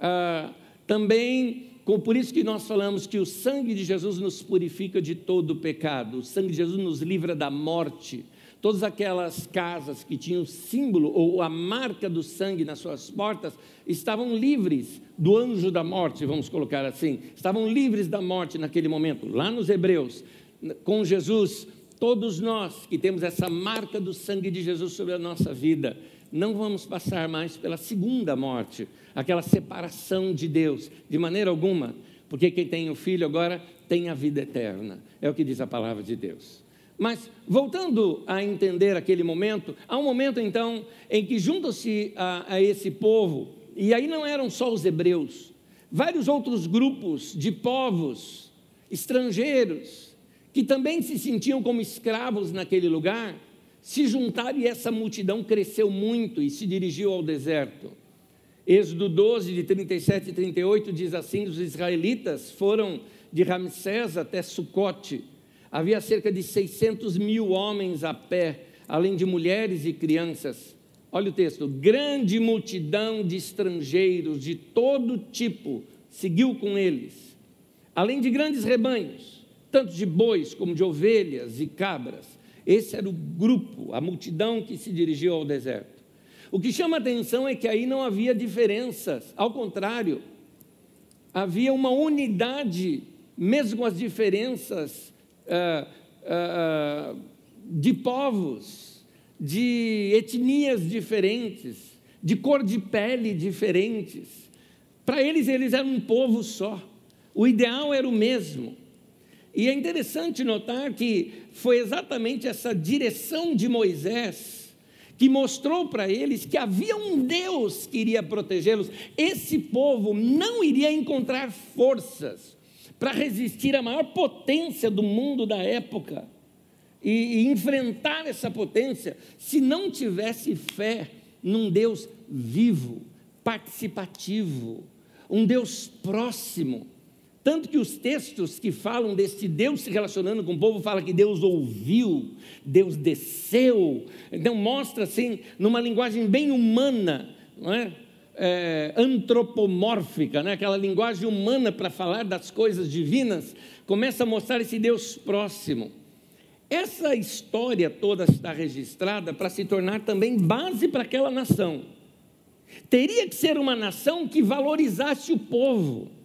Ah, 0.01 0.53
também, 0.89 1.69
por 2.05 2.17
isso 2.17 2.35
que 2.35 2.43
nós 2.43 2.67
falamos 2.67 3.07
que 3.07 3.17
o 3.17 3.25
sangue 3.25 3.75
de 3.75 3.85
Jesus 3.85 4.19
nos 4.19 4.43
purifica 4.43 5.01
de 5.01 5.15
todo 5.15 5.53
o 5.53 5.57
pecado, 5.57 6.19
o 6.19 6.25
sangue 6.25 6.49
de 6.49 6.57
Jesus 6.57 6.83
nos 6.83 7.01
livra 7.01 7.33
da 7.33 7.49
morte. 7.49 8.25
Todas 8.61 8.83
aquelas 8.83 9.47
casas 9.47 10.03
que 10.03 10.19
tinham 10.19 10.45
símbolo 10.45 11.13
ou 11.15 11.41
a 11.41 11.49
marca 11.49 12.11
do 12.11 12.25
sangue 12.25 12.65
nas 12.65 12.81
suas 12.81 13.09
portas 13.09 13.57
estavam 13.87 14.37
livres 14.37 15.01
do 15.17 15.37
anjo 15.37 15.71
da 15.71 15.85
morte, 15.85 16.27
vamos 16.27 16.49
colocar 16.49 16.85
assim. 16.85 17.21
Estavam 17.37 17.73
livres 17.73 18.09
da 18.09 18.21
morte 18.21 18.59
naquele 18.59 18.89
momento. 18.89 19.29
Lá 19.29 19.49
nos 19.49 19.71
Hebreus, 19.71 20.25
com 20.83 21.05
Jesus, 21.05 21.67
Todos 22.01 22.41
nós 22.41 22.87
que 22.87 22.97
temos 22.97 23.23
essa 23.23 23.51
marca 23.51 24.01
do 24.01 24.15
sangue 24.15 24.51
de 24.51 24.63
Jesus 24.63 24.95
sobre 24.95 25.13
a 25.13 25.19
nossa 25.19 25.53
vida, 25.53 25.99
não 26.33 26.55
vamos 26.55 26.87
passar 26.87 27.29
mais 27.29 27.59
pela 27.59 27.77
segunda 27.77 28.35
morte, 28.35 28.89
aquela 29.15 29.43
separação 29.43 30.33
de 30.33 30.49
Deus, 30.49 30.91
de 31.11 31.19
maneira 31.19 31.51
alguma, 31.51 31.95
porque 32.27 32.51
quem 32.51 32.67
tem 32.67 32.89
o 32.89 32.95
filho 32.95 33.27
agora 33.27 33.63
tem 33.87 34.09
a 34.09 34.15
vida 34.15 34.41
eterna, 34.41 34.99
é 35.21 35.29
o 35.29 35.35
que 35.35 35.45
diz 35.45 35.61
a 35.61 35.67
palavra 35.67 36.03
de 36.03 36.17
Deus. 36.17 36.65
Mas, 36.97 37.31
voltando 37.47 38.23
a 38.27 38.43
entender 38.43 38.97
aquele 38.97 39.23
momento, 39.23 39.77
há 39.87 39.99
um 39.99 40.03
momento 40.03 40.41
então 40.41 40.87
em 41.11 41.25
que 41.27 41.39
juntam-se 41.39 42.15
a, 42.17 42.55
a 42.55 42.63
esse 42.63 42.91
povo, 42.91 43.57
e 43.77 43.93
aí 43.93 44.07
não 44.07 44.25
eram 44.25 44.49
só 44.49 44.73
os 44.73 44.87
hebreus, 44.87 45.53
vários 45.93 46.29
outros 46.29 46.67
grupos 46.67 47.35
de 47.37 47.53
povos 47.53 48.51
estrangeiros, 48.91 50.10
que 50.53 50.63
também 50.65 51.01
se 51.01 51.19
sentiam 51.19 51.63
como 51.63 51.81
escravos 51.81 52.53
naquele 52.53 52.89
lugar, 52.89 53.37
se 53.81 54.07
juntaram 54.07 54.59
e 54.59 54.67
essa 54.67 54.91
multidão 54.91 55.43
cresceu 55.43 55.91
muito 55.91 56.43
e 56.43 56.51
se 56.51 56.67
dirigiu 56.67 57.13
ao 57.13 57.23
deserto. 57.23 57.93
Êxodo 58.67 59.09
12, 59.09 59.55
de 59.55 59.65
37 59.65 60.31
e 60.31 60.33
38 60.33 60.93
diz 60.93 61.15
assim: 61.15 61.45
os 61.45 61.59
israelitas 61.59 62.51
foram 62.51 63.01
de 63.33 63.43
Ramsés 63.43 64.17
até 64.17 64.43
Sucote. 64.43 65.25
Havia 65.73 66.01
cerca 66.01 66.33
de 66.33 66.43
600 66.43 67.17
mil 67.17 67.51
homens 67.51 68.05
a 68.05 68.13
pé, 68.13 68.65
além 68.89 69.17
de 69.17 69.25
mulheres 69.25 69.87
e 69.87 69.93
crianças. 69.93 70.77
Olha 71.11 71.31
o 71.31 71.35
texto: 71.35 71.67
grande 71.67 72.39
multidão 72.39 73.25
de 73.25 73.37
estrangeiros 73.37 74.43
de 74.43 74.57
todo 74.57 75.17
tipo 75.33 75.83
seguiu 76.11 76.55
com 76.57 76.77
eles, 76.77 77.37
além 77.95 78.21
de 78.21 78.29
grandes 78.31 78.65
rebanhos 78.65 79.40
tanto 79.71 79.93
de 79.93 80.05
bois 80.05 80.55
como 80.55 80.75
de 80.75 80.83
ovelhas 80.83 81.61
e 81.61 81.67
cabras. 81.67 82.27
Esse 82.67 82.97
era 82.97 83.09
o 83.09 83.13
grupo, 83.13 83.93
a 83.95 84.01
multidão 84.01 84.63
que 84.63 84.77
se 84.77 84.93
dirigiu 84.93 85.35
ao 85.35 85.45
deserto. 85.45 86.01
O 86.51 86.59
que 86.59 86.73
chama 86.73 86.97
atenção 86.97 87.47
é 87.47 87.55
que 87.55 87.69
aí 87.69 87.87
não 87.87 88.03
havia 88.03 88.35
diferenças, 88.35 89.33
ao 89.37 89.53
contrário, 89.53 90.21
havia 91.33 91.73
uma 91.73 91.91
unidade, 91.91 93.05
mesmo 93.37 93.85
as 93.85 93.97
diferenças 93.97 95.13
ah, 95.49 95.87
ah, 96.27 97.15
de 97.65 97.95
povos, 97.95 99.05
de 99.39 100.13
etnias 100.15 100.89
diferentes, 100.89 101.99
de 102.23 102.37
cor 102.37 102.63
de 102.63 102.79
pele 102.79 103.33
diferentes. 103.33 104.51
Para 105.07 105.23
eles, 105.23 105.49
eles 105.49 105.73
eram 105.73 105.89
um 105.89 106.01
povo 106.01 106.43
só. 106.43 106.83
O 107.35 107.47
ideal 107.47 107.95
era 107.95 108.07
o 108.07 108.13
mesmo. 108.13 108.77
E 109.55 109.69
é 109.69 109.73
interessante 109.73 110.45
notar 110.45 110.93
que 110.93 111.33
foi 111.53 111.79
exatamente 111.79 112.47
essa 112.47 112.75
direção 112.75 113.55
de 113.55 113.69
Moisés 113.69 114.71
que 115.19 115.29
mostrou 115.29 115.89
para 115.89 116.09
eles 116.09 116.47
que 116.47 116.57
havia 116.57 116.97
um 116.97 117.27
Deus 117.27 117.87
que 117.87 117.99
iria 117.99 118.23
protegê-los. 118.23 118.91
Esse 119.19 119.59
povo 119.59 120.15
não 120.15 120.65
iria 120.65 120.91
encontrar 120.91 121.51
forças 121.51 122.57
para 122.99 123.13
resistir 123.13 123.77
à 123.77 123.83
maior 123.83 124.05
potência 124.15 124.91
do 124.91 125.03
mundo 125.03 125.45
da 125.45 125.59
época 125.59 126.27
e, 127.03 127.11
e 127.11 127.47
enfrentar 127.49 128.27
essa 128.27 128.51
potência 128.51 129.17
se 129.37 129.61
não 129.61 129.91
tivesse 129.91 130.55
fé 130.55 131.11
num 131.43 131.71
Deus 131.71 132.09
vivo, 132.29 133.03
participativo, 133.43 134.85
um 135.29 135.45
Deus 135.45 135.91
próximo 136.03 136.87
tanto 137.43 137.71
que 137.71 137.79
os 137.79 137.97
textos 137.97 138.59
que 138.59 138.71
falam 138.71 139.15
deste 139.15 139.49
Deus 139.49 139.81
se 139.81 139.91
relacionando 139.91 140.45
com 140.45 140.55
o 140.55 140.59
povo, 140.59 140.83
fala 140.83 141.01
que 141.01 141.13
Deus 141.13 141.43
ouviu, 141.43 142.33
Deus 142.65 142.97
desceu. 142.97 144.05
Então 144.31 144.55
mostra 144.55 145.05
assim, 145.05 145.41
numa 145.59 145.81
linguagem 145.81 146.27
bem 146.27 146.51
humana, 146.51 147.35
não 147.57 147.73
é? 147.73 147.93
É, 148.43 148.95
antropomórfica, 148.97 150.43
né? 150.43 150.53
aquela 150.53 150.77
linguagem 150.77 151.29
humana 151.29 151.71
para 151.71 151.91
falar 151.91 152.25
das 152.25 152.51
coisas 152.51 152.91
divinas, 152.91 153.55
começa 153.87 154.23
a 154.23 154.27
mostrar 154.27 154.61
esse 154.61 154.79
Deus 154.79 155.17
próximo. 155.17 155.93
Essa 156.69 157.15
história 157.15 157.91
toda 157.91 158.25
está 158.25 158.53
registrada 158.53 159.35
para 159.35 159.51
se 159.51 159.65
tornar 159.65 160.01
também 160.01 160.39
base 160.39 160.89
para 160.89 161.03
aquela 161.03 161.31
nação. 161.31 161.83
Teria 162.89 163.29
que 163.29 163.35
ser 163.35 163.59
uma 163.59 163.75
nação 163.75 164.29
que 164.29 164.41
valorizasse 164.41 165.33
o 165.33 165.39
povo 165.39 166.20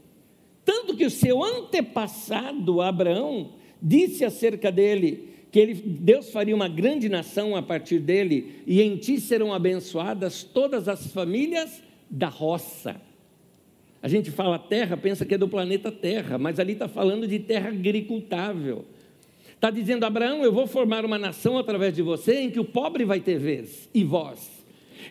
tanto 0.66 0.98
que 0.98 1.06
o 1.06 1.10
seu 1.12 1.44
antepassado, 1.44 2.82
Abraão, 2.82 3.54
disse 3.82 4.26
acerca 4.26 4.72
dele 4.72 5.30
que 5.52 5.60
ele, 5.60 5.74
Deus 5.74 6.32
faria 6.32 6.54
uma 6.54 6.68
grande 6.68 7.08
nação 7.08 7.56
a 7.56 7.62
partir 7.62 8.00
dele, 8.00 8.62
e 8.68 8.82
em 8.82 8.98
ti 8.98 9.22
serão 9.22 9.54
abençoadas 9.54 10.44
todas 10.44 10.90
as 10.90 11.08
famílias 11.14 11.82
da 12.10 12.28
roça. 12.28 13.00
A 14.04 14.08
gente 14.10 14.30
fala 14.32 14.60
terra, 14.60 14.98
pensa 14.98 15.26
que 15.26 15.34
é 15.34 15.38
do 15.38 15.48
planeta 15.48 15.92
Terra, 15.92 16.38
mas 16.38 16.60
ali 16.60 16.74
está 16.74 16.88
falando 16.88 17.28
de 17.28 17.40
terra 17.40 17.70
agricultável. 17.70 18.86
Está 19.54 19.72
dizendo, 19.72 20.04
Abraão, 20.04 20.44
eu 20.44 20.52
vou 20.52 20.68
formar 20.68 21.06
uma 21.06 21.18
nação 21.18 21.58
através 21.58 21.96
de 21.96 22.02
você 22.02 22.42
em 22.42 22.52
que 22.52 22.60
o 22.60 22.66
pobre 22.66 23.06
vai 23.06 23.20
ter 23.20 23.40
vez, 23.40 23.90
e 23.94 24.04
vós. 24.04 24.55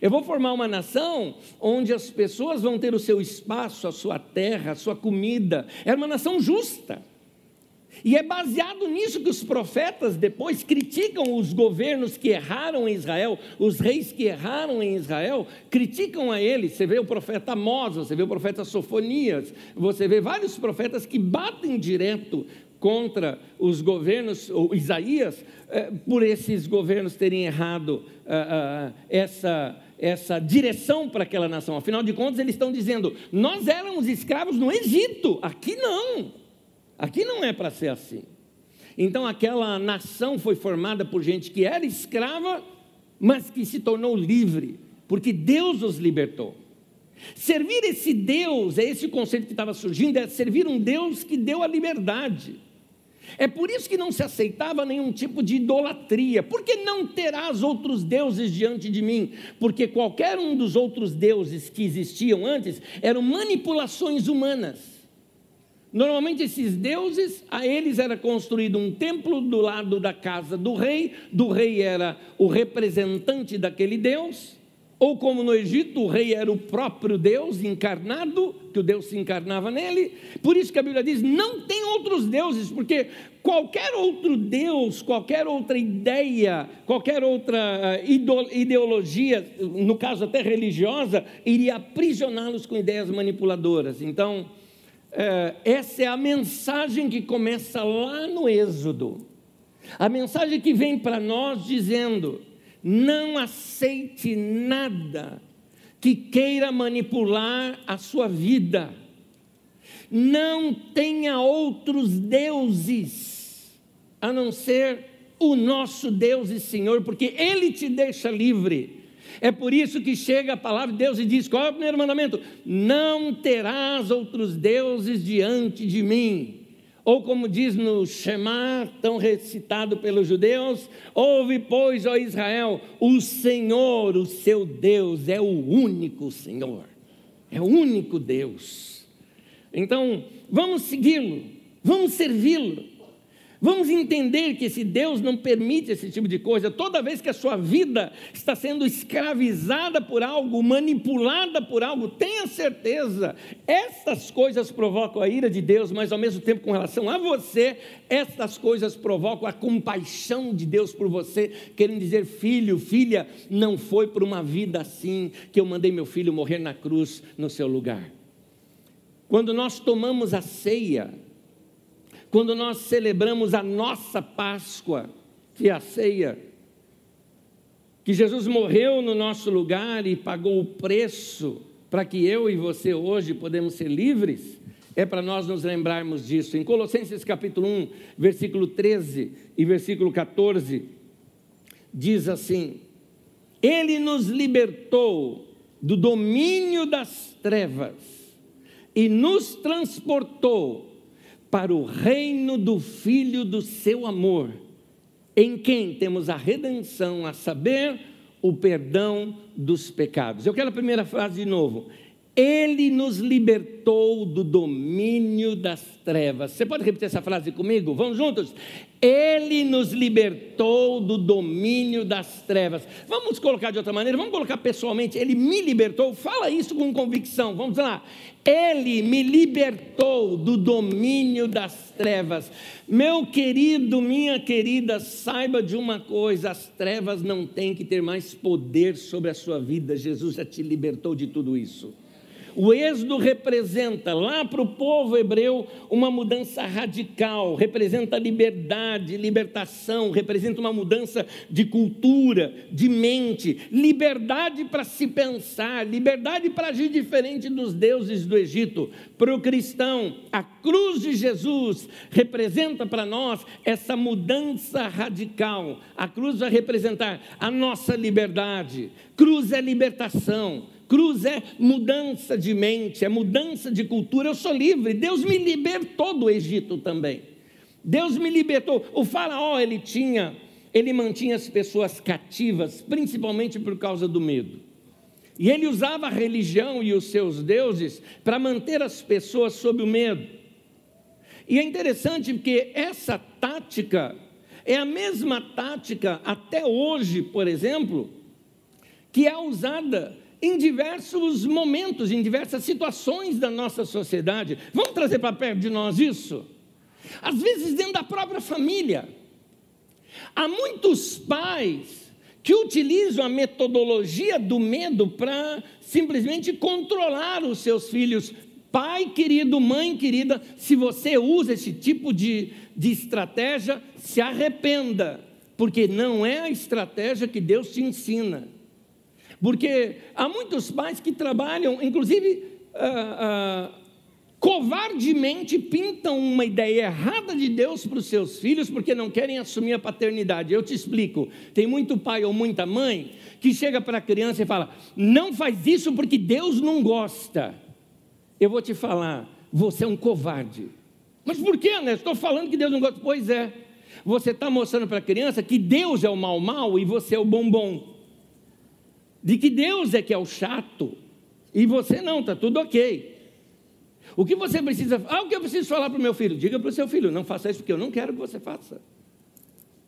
Eu 0.01 0.11
vou 0.11 0.23
formar 0.23 0.53
uma 0.53 0.69
nação 0.69 1.35
onde 1.61 1.93
as 1.93 2.11
pessoas 2.11 2.63
vão 2.63 2.79
ter 2.79 2.95
o 2.95 2.99
seu 2.99 3.21
espaço, 3.21 3.87
a 3.87 3.93
sua 3.93 4.19
terra, 4.19 4.73
a 4.73 4.77
sua 4.77 4.97
comida. 4.97 5.67
É 5.85 5.95
uma 5.95 6.07
nação 6.07 6.41
justa. 6.41 7.03
E 8.03 8.17
é 8.17 8.23
baseado 8.23 8.89
nisso 8.89 9.21
que 9.21 9.31
os 9.31 9.45
profetas 9.45 10.17
depois 10.17 10.65
criticam 10.65 11.37
os 11.37 11.53
governos 11.53 12.17
que 12.17 12.31
erraram 12.31 12.89
em 12.89 12.95
Israel, 12.95 13.39
os 13.59 13.79
reis 13.79 14.11
que 14.11 14.25
erraram 14.25 14.83
em 14.83 14.97
Israel, 14.97 15.47
criticam 15.71 16.33
a 16.33 16.41
eles. 16.41 16.73
Você 16.73 16.87
vê 16.87 16.99
o 16.99 17.05
profeta 17.05 17.53
Amós, 17.53 17.97
você 17.97 18.17
vê 18.17 18.23
o 18.23 18.29
profeta 18.29 18.65
Sofonias, 18.65 19.55
você 19.77 20.09
vê 20.09 20.21
vários 20.21 20.59
profetas 20.59 21.07
que 21.07 21.19
batem 21.19 21.79
direto 21.79 22.47
contra 22.81 23.39
os 23.59 23.81
governos, 23.81 24.51
ou 24.51 24.75
Isaías, 24.75 25.43
é, 25.71 25.91
por 25.91 26.23
esses 26.23 26.67
governos 26.67 27.17
terem 27.17 27.47
errado 27.47 28.05
uh, 28.27 28.91
uh, 28.91 28.95
essa, 29.09 29.75
essa 29.99 30.39
direção 30.39 31.09
para 31.09 31.25
aquela 31.25 31.49
nação. 31.49 31.77
Afinal 31.77 32.03
de 32.03 32.13
contas, 32.13 32.39
eles 32.39 32.55
estão 32.55 32.73
dizendo: 32.73 33.15
nós 33.33 33.67
éramos 33.67 34.07
escravos 34.09 34.57
no 34.57 34.71
Egito, 34.71 35.39
aqui 35.43 35.77
não, 35.77 36.33
aqui 36.99 37.25
não 37.25 37.45
é 37.45 37.53
para 37.53 37.71
ser 37.71 37.89
assim. 37.89 38.23
Então, 38.97 39.27
aquela 39.27 39.79
nação 39.79 40.39
foi 40.39 40.55
formada 40.55 41.05
por 41.05 41.23
gente 41.23 41.51
que 41.51 41.65
era 41.65 41.85
escrava, 41.85 42.63
mas 43.19 43.51
que 43.51 43.67
se 43.67 43.81
tornou 43.81 44.17
livre, 44.17 44.79
porque 45.09 45.33
Deus 45.33 45.83
os 45.83 45.99
libertou. 45.99 46.55
Servir 47.35 47.83
esse 47.85 48.13
Deus, 48.13 48.79
é 48.79 48.85
esse 48.85 49.09
conceito 49.09 49.47
que 49.47 49.53
estava 49.53 49.75
surgindo, 49.75 50.19
é 50.19 50.27
servir 50.29 50.67
um 50.67 50.79
Deus 50.79 51.25
que 51.25 51.37
deu 51.37 51.63
a 51.63 51.67
liberdade. 51.67 52.57
É 53.39 53.47
por 53.47 53.71
isso 53.71 53.89
que 53.89 53.97
não 53.97 54.13
se 54.13 54.23
aceitava 54.23 54.85
nenhum 54.85 55.13
tipo 55.13 55.43
de 55.43 55.57
idolatria. 55.57 56.43
Porque 56.43 56.77
não 56.77 57.07
terás 57.07 57.63
outros 57.63 58.03
deuses 58.05 58.53
diante 58.53 58.91
de 58.91 59.03
mim? 59.03 59.33
Porque 59.59 59.87
qualquer 59.87 60.39
um 60.39 60.57
dos 60.57 60.77
outros 60.77 61.15
deuses 61.15 61.69
que 61.69 61.83
existiam 61.83 62.47
antes 62.47 62.81
eram 63.03 63.23
manipulações 63.23 64.29
humanas. 64.29 64.95
Normalmente 65.93 66.43
esses 66.43 66.75
deuses, 66.75 67.45
a 67.49 67.65
eles 67.65 68.01
era 68.01 68.17
construído 68.17 68.77
um 68.77 68.91
templo 68.91 69.41
do 69.41 69.61
lado 69.61 70.01
da 70.01 70.13
casa 70.13 70.59
do 70.59 70.75
rei, 70.75 71.13
do 71.33 71.49
rei 71.49 71.83
era 71.83 72.19
o 72.37 72.49
representante 72.49 73.57
daquele 73.57 73.97
deus, 73.97 74.57
ou 75.05 75.19
como 75.19 75.43
no 75.45 75.53
Egito, 75.53 76.01
o 76.01 76.07
rei 76.07 76.33
era 76.33 76.51
o 76.51 76.57
próprio 76.57 77.19
Deus 77.19 77.63
encarnado, 77.63 78.55
que 78.73 78.79
o 78.79 78.83
Deus 78.83 79.05
se 79.05 79.19
encarnava 79.19 79.71
nele. 79.71 80.13
Por 80.43 80.57
isso 80.57 80.73
que 80.73 80.79
a 80.79 80.83
Bíblia 80.83 81.05
diz: 81.05 81.21
não 81.21 81.61
tem 81.61 81.85
outros 81.85 82.25
deuses, 82.25 82.71
porque 82.71 83.09
qualquer 83.43 83.93
outro 83.93 84.35
Deus, 84.35 85.03
qualquer 85.03 85.47
outra 85.47 85.77
ideia, 85.77 86.67
qualquer 86.87 87.23
outra 87.23 88.01
eh, 88.01 88.05
ideologia, 88.53 89.47
no 89.61 89.95
caso 89.99 90.25
até 90.25 90.41
religiosa, 90.41 91.23
iria 91.45 91.77
aprisioná-los 91.77 92.65
com 92.65 92.75
ideias 92.75 93.11
manipuladoras. 93.11 94.01
Então, 94.01 94.47
eh, 95.13 95.55
essa 95.67 96.03
é 96.03 96.07
a 96.07 96.17
mensagem 96.17 97.11
que 97.11 97.21
começa 97.21 97.85
lá 97.85 98.27
no 98.27 98.49
Êxodo. 98.49 99.27
A 99.99 100.09
mensagem 100.09 100.59
que 100.63 100.73
vem 100.73 100.99
para 100.99 101.21
nós 101.21 101.67
dizendo: 101.67 102.41
não 102.85 103.39
aceite 103.39 104.37
nada 104.37 105.41
que 105.99 106.15
queira 106.15 106.71
manipular 106.71 107.81
a 107.87 107.97
sua 107.97 108.29
vida. 108.29 108.93
Não 110.11 110.75
tenha 110.75 111.41
outros 111.41 112.11
deuses 112.11 113.73
a 114.21 114.31
não 114.31 114.53
ser 114.53 114.99
o 115.39 115.57
nosso 115.57 116.11
Deus 116.11 116.51
e 116.51 116.61
Senhor, 116.61 117.01
porque 117.03 117.35
Ele 117.39 117.73
te 117.73 117.89
deixa 117.89 118.31
livre. 118.31 119.03
É 119.41 119.51
por 119.51 119.73
isso 119.73 120.03
que 120.03 120.15
chega 120.15 120.53
a 120.53 120.57
palavra 120.57 120.93
de 120.93 120.99
Deus 120.99 121.19
e 121.19 121.25
diz: 121.25 121.49
qual 121.49 121.65
é 121.65 121.69
o 121.71 121.73
primeiro 121.73 121.97
mandamento? 121.97 122.39
Não 122.67 123.33
terás 123.33 124.11
outros 124.11 124.57
deuses 124.57 125.25
diante 125.25 125.87
de 125.87 126.03
mim. 126.03 126.64
Ou 127.05 127.23
como 127.23 127.47
diz 127.47 127.77
no 127.77 128.07
Shema, 128.07 128.91
tão 129.03 129.19
recitado 129.19 129.99
pelos 129.99 130.27
judeus: 130.27 130.89
Ouve, 131.15 131.59
pois, 131.59 132.07
ó 132.07 132.17
Israel, 132.17 132.81
o 132.99 133.21
Senhor, 133.21 134.17
o 134.17 134.25
seu 134.25 134.65
Deus, 134.65 135.29
é 135.29 135.39
o 135.41 135.45
único 135.45 136.31
Senhor, 136.31 136.85
é 137.51 137.61
o 137.61 137.65
único 137.65 138.19
Deus. 138.19 139.05
Então, 139.73 140.25
vamos 140.49 140.83
segui-lo, 140.83 141.43
vamos 141.83 142.13
servi-lo, 142.13 142.85
Vamos 143.65 143.89
entender 143.89 144.57
que 144.57 144.67
esse 144.67 144.85
Deus 144.85 145.23
não 145.23 145.39
permite 145.39 145.91
esse 145.91 146.11
tipo 146.11 146.29
de 146.29 146.39
coisa. 146.39 146.71
Toda 146.71 147.01
vez 147.01 147.23
que 147.23 147.31
a 147.31 147.33
sua 147.33 147.57
vida 147.57 148.13
está 148.35 148.55
sendo 148.55 148.85
escravizada 148.85 150.03
por 150.03 150.23
algo, 150.23 150.63
manipulada 150.63 151.63
por 151.63 151.83
algo, 151.83 152.09
tenha 152.09 152.47
certeza, 152.47 153.35
essas 153.67 154.31
coisas 154.31 154.71
provocam 154.71 155.23
a 155.23 155.29
ira 155.31 155.49
de 155.49 155.63
Deus, 155.63 155.91
mas 155.91 156.13
ao 156.13 156.19
mesmo 156.19 156.43
tempo, 156.43 156.61
com 156.61 156.73
relação 156.73 157.09
a 157.09 157.17
você, 157.17 157.79
essas 158.11 158.59
coisas 158.59 158.95
provocam 158.95 159.49
a 159.49 159.53
compaixão 159.55 160.55
de 160.55 160.67
Deus 160.67 160.93
por 160.93 161.09
você, 161.09 161.49
querendo 161.75 162.01
dizer, 162.01 162.27
filho, 162.27 162.79
filha, 162.79 163.27
não 163.49 163.79
foi 163.79 164.09
por 164.09 164.23
uma 164.23 164.43
vida 164.43 164.83
assim 164.83 165.33
que 165.51 165.59
eu 165.59 165.65
mandei 165.65 165.91
meu 165.91 166.05
filho 166.05 166.35
morrer 166.35 166.59
na 166.59 166.75
cruz 166.75 167.23
no 167.39 167.49
seu 167.49 167.67
lugar. 167.67 168.13
Quando 169.27 169.55
nós 169.55 169.81
tomamos 169.81 170.35
a 170.35 170.43
ceia, 170.43 171.24
quando 172.35 172.53
nós 172.57 172.79
celebramos 172.79 173.55
a 173.55 173.63
nossa 173.63 174.21
Páscoa, 174.21 175.09
que 175.55 175.69
é 175.69 175.71
a 175.71 175.79
ceia, 175.79 176.37
que 178.03 178.13
Jesus 178.13 178.49
morreu 178.49 179.01
no 179.01 179.15
nosso 179.15 179.53
lugar 179.53 180.05
e 180.05 180.17
pagou 180.17 180.59
o 180.59 180.65
preço 180.65 181.63
para 181.89 182.05
que 182.05 182.27
eu 182.27 182.51
e 182.51 182.57
você 182.57 182.93
hoje 182.93 183.35
podemos 183.35 183.75
ser 183.75 183.87
livres, 183.87 184.61
é 184.97 185.07
para 185.07 185.23
nós 185.23 185.47
nos 185.47 185.63
lembrarmos 185.63 186.27
disso. 186.27 186.57
Em 186.57 186.65
Colossenses 186.65 187.23
capítulo 187.23 187.69
1, 187.69 187.89
versículo 188.19 188.67
13 188.67 189.31
e 189.57 189.65
versículo 189.65 190.11
14, 190.11 190.87
diz 191.95 192.29
assim: 192.29 192.81
Ele 193.63 194.01
nos 194.01 194.27
libertou 194.27 195.55
do 195.81 195.97
domínio 195.97 196.85
das 196.85 197.39
trevas 197.41 197.95
e 198.93 199.09
nos 199.09 199.55
transportou 199.55 200.94
para 201.55 201.73
o 201.73 201.85
reino 201.85 202.59
do 202.59 202.81
Filho 202.81 203.45
do 203.45 203.63
seu 203.63 204.07
amor, 204.07 204.51
em 205.37 205.57
quem 205.57 205.95
temos 205.95 206.29
a 206.29 206.37
redenção, 206.37 207.25
a 207.25 207.33
saber, 207.33 207.97
o 208.43 208.55
perdão 208.55 209.39
dos 209.57 209.89
pecados. 209.89 210.47
Eu 210.47 210.53
quero 210.53 210.71
a 210.71 210.73
primeira 210.73 211.05
frase 211.05 211.37
de 211.37 211.49
novo. 211.49 211.87
Ele 212.37 212.91
nos 212.91 213.19
libertou 213.19 214.27
do 214.27 214.43
domínio 214.43 215.55
das 215.55 215.81
trevas. 216.05 216.51
Você 216.51 216.67
pode 216.67 216.83
repetir 216.83 217.07
essa 217.07 217.23
frase 217.23 217.53
comigo? 217.53 217.95
Vamos 217.95 218.17
juntos? 218.17 218.53
Ele 219.01 219.63
nos 219.63 219.93
libertou 219.93 221.01
do 221.01 221.17
domínio 221.17 222.05
das 222.05 222.43
trevas. 222.43 222.89
Vamos 223.07 223.39
colocar 223.39 223.71
de 223.71 223.79
outra 223.79 223.93
maneira, 223.93 224.19
vamos 224.19 224.33
colocar 224.33 224.57
pessoalmente. 224.57 225.17
Ele 225.17 225.37
me 225.37 225.63
libertou. 225.63 226.13
Fala 226.13 226.51
isso 226.51 226.75
com 226.75 226.93
convicção. 226.93 227.55
Vamos 227.55 227.79
lá. 227.79 228.03
Ele 228.45 229.01
me 229.03 229.23
libertou 229.23 230.37
do 230.37 230.57
domínio 230.57 231.47
das 231.47 231.93
trevas. 231.97 232.51
Meu 232.89 233.27
querido, 233.27 234.03
minha 234.03 234.41
querida, 234.41 234.99
saiba 234.99 235.63
de 235.63 235.77
uma 235.77 236.01
coisa: 236.01 236.51
as 236.51 236.67
trevas 236.67 237.23
não 237.23 237.47
têm 237.47 237.75
que 237.77 237.85
ter 237.85 238.03
mais 238.03 238.35
poder 238.35 238.97
sobre 238.97 239.31
a 239.31 239.35
sua 239.35 239.61
vida. 239.61 239.97
Jesus 239.97 240.35
já 240.35 240.45
te 240.45 240.63
libertou 240.63 241.15
de 241.15 241.29
tudo 241.29 241.57
isso. 241.57 241.95
O 242.57 242.73
êxodo 242.73 243.17
representa 243.17 244.15
lá 244.15 244.45
para 244.45 244.63
o 244.63 244.67
povo 244.67 245.17
hebreu 245.17 245.67
uma 245.91 246.11
mudança 246.11 246.65
radical, 246.65 247.55
representa 247.55 248.19
liberdade, 248.19 249.17
libertação, 249.17 250.11
representa 250.11 250.61
uma 250.61 250.73
mudança 250.73 251.27
de 251.51 251.65
cultura, 251.65 252.53
de 252.71 252.89
mente, 252.89 253.69
liberdade 253.73 254.65
para 254.65 254.85
se 254.85 255.07
pensar, 255.07 255.87
liberdade 255.87 256.51
para 256.51 256.69
agir 256.69 256.89
diferente 256.89 257.49
dos 257.49 257.75
deuses 257.75 258.25
do 258.25 258.37
Egito. 258.37 258.91
Para 259.19 259.35
o 259.35 259.41
cristão, 259.41 260.17
a 260.31 260.43
cruz 260.43 261.03
de 261.03 261.15
Jesus 261.15 261.89
representa 262.11 262.87
para 262.87 263.05
nós 263.05 263.45
essa 263.65 263.97
mudança 263.97 264.87
radical. 264.89 265.81
A 265.97 266.07
cruz 266.07 266.39
vai 266.39 266.51
representar 266.51 267.21
a 267.39 267.51
nossa 267.51 267.97
liberdade. 267.97 268.91
Cruz 269.17 269.53
é 269.53 269.61
libertação. 269.61 270.74
Cruz 270.89 271.25
é 271.25 271.43
mudança 271.59 272.37
de 272.37 272.53
mente, 272.53 273.05
é 273.05 273.09
mudança 273.09 273.71
de 273.71 273.85
cultura. 273.85 274.29
Eu 274.29 274.35
sou 274.35 274.53
livre. 274.53 274.95
Deus 274.95 275.25
me 275.25 275.39
libertou 275.39 276.19
do 276.19 276.29
Egito 276.29 276.79
também. 276.79 277.23
Deus 277.83 278.17
me 278.17 278.31
libertou. 278.31 278.85
O 278.93 279.05
faraó, 279.05 279.59
ele 279.59 279.79
tinha, 279.79 280.37
ele 280.73 280.93
mantinha 280.93 281.37
as 281.37 281.49
pessoas 281.49 282.01
cativas, 282.01 282.81
principalmente 282.81 283.59
por 283.59 283.79
causa 283.79 284.07
do 284.07 284.21
medo. 284.21 284.61
E 285.39 285.51
ele 285.51 285.67
usava 285.67 286.07
a 286.07 286.11
religião 286.11 286.83
e 286.83 286.93
os 286.93 287.05
seus 287.05 287.43
deuses 287.43 288.01
para 288.23 288.39
manter 288.39 288.83
as 288.83 289.03
pessoas 289.03 289.55
sob 289.55 289.83
o 289.83 289.87
medo. 289.87 290.27
E 291.49 291.59
é 291.59 291.63
interessante 291.63 292.33
porque 292.33 292.71
essa 292.75 293.19
tática 293.19 294.17
é 294.65 294.77
a 294.77 294.85
mesma 294.85 295.41
tática 295.41 296.21
até 296.25 296.65
hoje, 296.65 297.21
por 297.21 297.47
exemplo, 297.47 298.11
que 299.13 299.27
é 299.27 299.37
usada 299.37 300.17
em 300.45 300.59
diversos 300.59 301.45
momentos, 301.45 302.11
em 302.11 302.23
diversas 302.23 302.65
situações 302.65 303.39
da 303.39 303.51
nossa 303.51 303.85
sociedade. 303.85 304.59
Vamos 304.73 304.93
trazer 304.93 305.19
para 305.19 305.33
perto 305.33 305.61
de 305.61 305.71
nós 305.71 305.99
isso? 305.99 306.45
Às 307.21 307.41
vezes, 307.41 307.75
dentro 307.75 307.93
da 307.95 308.03
própria 308.03 308.41
família. 308.41 309.09
Há 310.35 310.47
muitos 310.47 311.19
pais 311.19 312.13
que 312.43 312.55
utilizam 312.55 313.25
a 313.25 313.29
metodologia 313.29 314.39
do 314.39 314.59
medo 314.59 315.09
para 315.09 315.63
simplesmente 315.81 316.53
controlar 316.53 317.43
os 317.43 317.59
seus 317.59 317.89
filhos 317.89 318.33
Pai 318.75 319.11
querido, 319.11 319.61
mãe 319.61 319.97
querida, 319.97 320.43
se 320.57 320.75
você 320.75 321.17
usa 321.17 321.53
esse 321.53 321.73
tipo 321.73 322.13
de, 322.13 322.49
de 322.77 322.91
estratégia, 322.91 323.81
se 323.97 324.21
arrependa, 324.21 325.21
porque 325.57 325.87
não 325.87 326.27
é 326.27 326.41
a 326.41 326.51
estratégia 326.51 327.29
que 327.29 327.41
Deus 327.41 327.73
te 327.73 327.81
ensina. 327.81 328.49
Porque 329.45 329.97
há 330.15 330.27
muitos 330.27 330.71
pais 330.71 331.01
que 331.01 331.13
trabalham, 331.13 331.83
inclusive, 331.83 332.45
ah, 332.75 333.69
ah, 333.71 333.79
covardemente 334.41 335.59
pintam 335.59 336.19
uma 336.19 336.47
ideia 336.47 336.87
errada 336.87 337.37
de 337.37 337.51
Deus 337.51 337.87
para 337.87 337.99
os 337.99 338.07
seus 338.07 338.39
filhos, 338.39 338.71
porque 338.71 338.95
não 338.95 339.11
querem 339.11 339.37
assumir 339.37 339.75
a 339.75 339.79
paternidade. 339.79 340.55
Eu 340.55 340.63
te 340.63 340.73
explico: 340.73 341.29
tem 341.53 341.67
muito 341.67 341.99
pai 341.99 342.25
ou 342.25 342.33
muita 342.33 342.65
mãe 342.65 343.17
que 343.39 343.53
chega 343.53 343.83
para 343.83 343.99
a 343.99 344.01
criança 344.01 344.43
e 344.43 344.47
fala: 344.47 344.75
não 344.97 345.35
faz 345.35 345.67
isso 345.67 345.93
porque 345.93 346.17
Deus 346.17 346.59
não 346.63 346.83
gosta. 346.83 347.55
Eu 348.41 348.49
vou 348.49 348.63
te 348.63 348.73
falar, 348.73 349.29
você 349.53 349.85
é 349.85 349.87
um 349.87 349.95
covarde. 349.95 350.71
Mas 351.23 351.39
por 351.39 351.59
que, 351.59 351.83
né? 351.83 351.93
Estou 351.93 352.15
falando 352.15 352.49
que 352.49 352.57
Deus 352.57 352.73
não 352.73 352.81
gosta. 352.81 352.99
Pois 352.99 353.29
é. 353.29 353.53
Você 354.07 354.31
está 354.31 354.49
mostrando 354.49 354.89
para 354.89 354.99
a 354.99 355.03
criança 355.03 355.43
que 355.43 355.59
Deus 355.59 356.03
é 356.03 356.09
o 356.09 356.17
mal 356.17 356.41
mal 356.41 356.79
e 356.79 356.85
você 356.87 357.15
é 357.15 357.19
o 357.19 357.27
bombom. 357.27 357.94
De 359.25 359.39
que 359.39 359.49
Deus 359.49 359.95
é 359.95 360.03
que 360.03 360.13
é 360.13 360.19
o 360.19 360.27
chato 360.27 360.95
e 361.55 361.65
você 361.65 362.03
não, 362.03 362.21
está 362.21 362.37
tudo 362.37 362.61
ok. 362.61 363.15
O 364.15 364.25
que 364.27 364.37
você 364.37 364.63
precisa. 364.63 365.03
Ah, 365.09 365.23
o 365.23 365.29
que 365.29 365.35
eu 365.35 365.41
preciso 365.41 365.67
falar 365.67 365.89
para 365.89 365.99
o 365.99 366.03
meu 366.03 366.13
filho? 366.13 366.37
Diga 366.37 366.61
para 366.61 366.69
o 366.69 366.73
seu 366.73 366.87
filho, 366.87 367.11
não 367.11 367.25
faça 367.25 367.49
isso 367.49 367.61
porque 367.61 367.73
eu 367.73 367.79
não 367.79 367.91
quero 367.91 368.13
que 368.13 368.19
você 368.19 368.39
faça. 368.39 368.83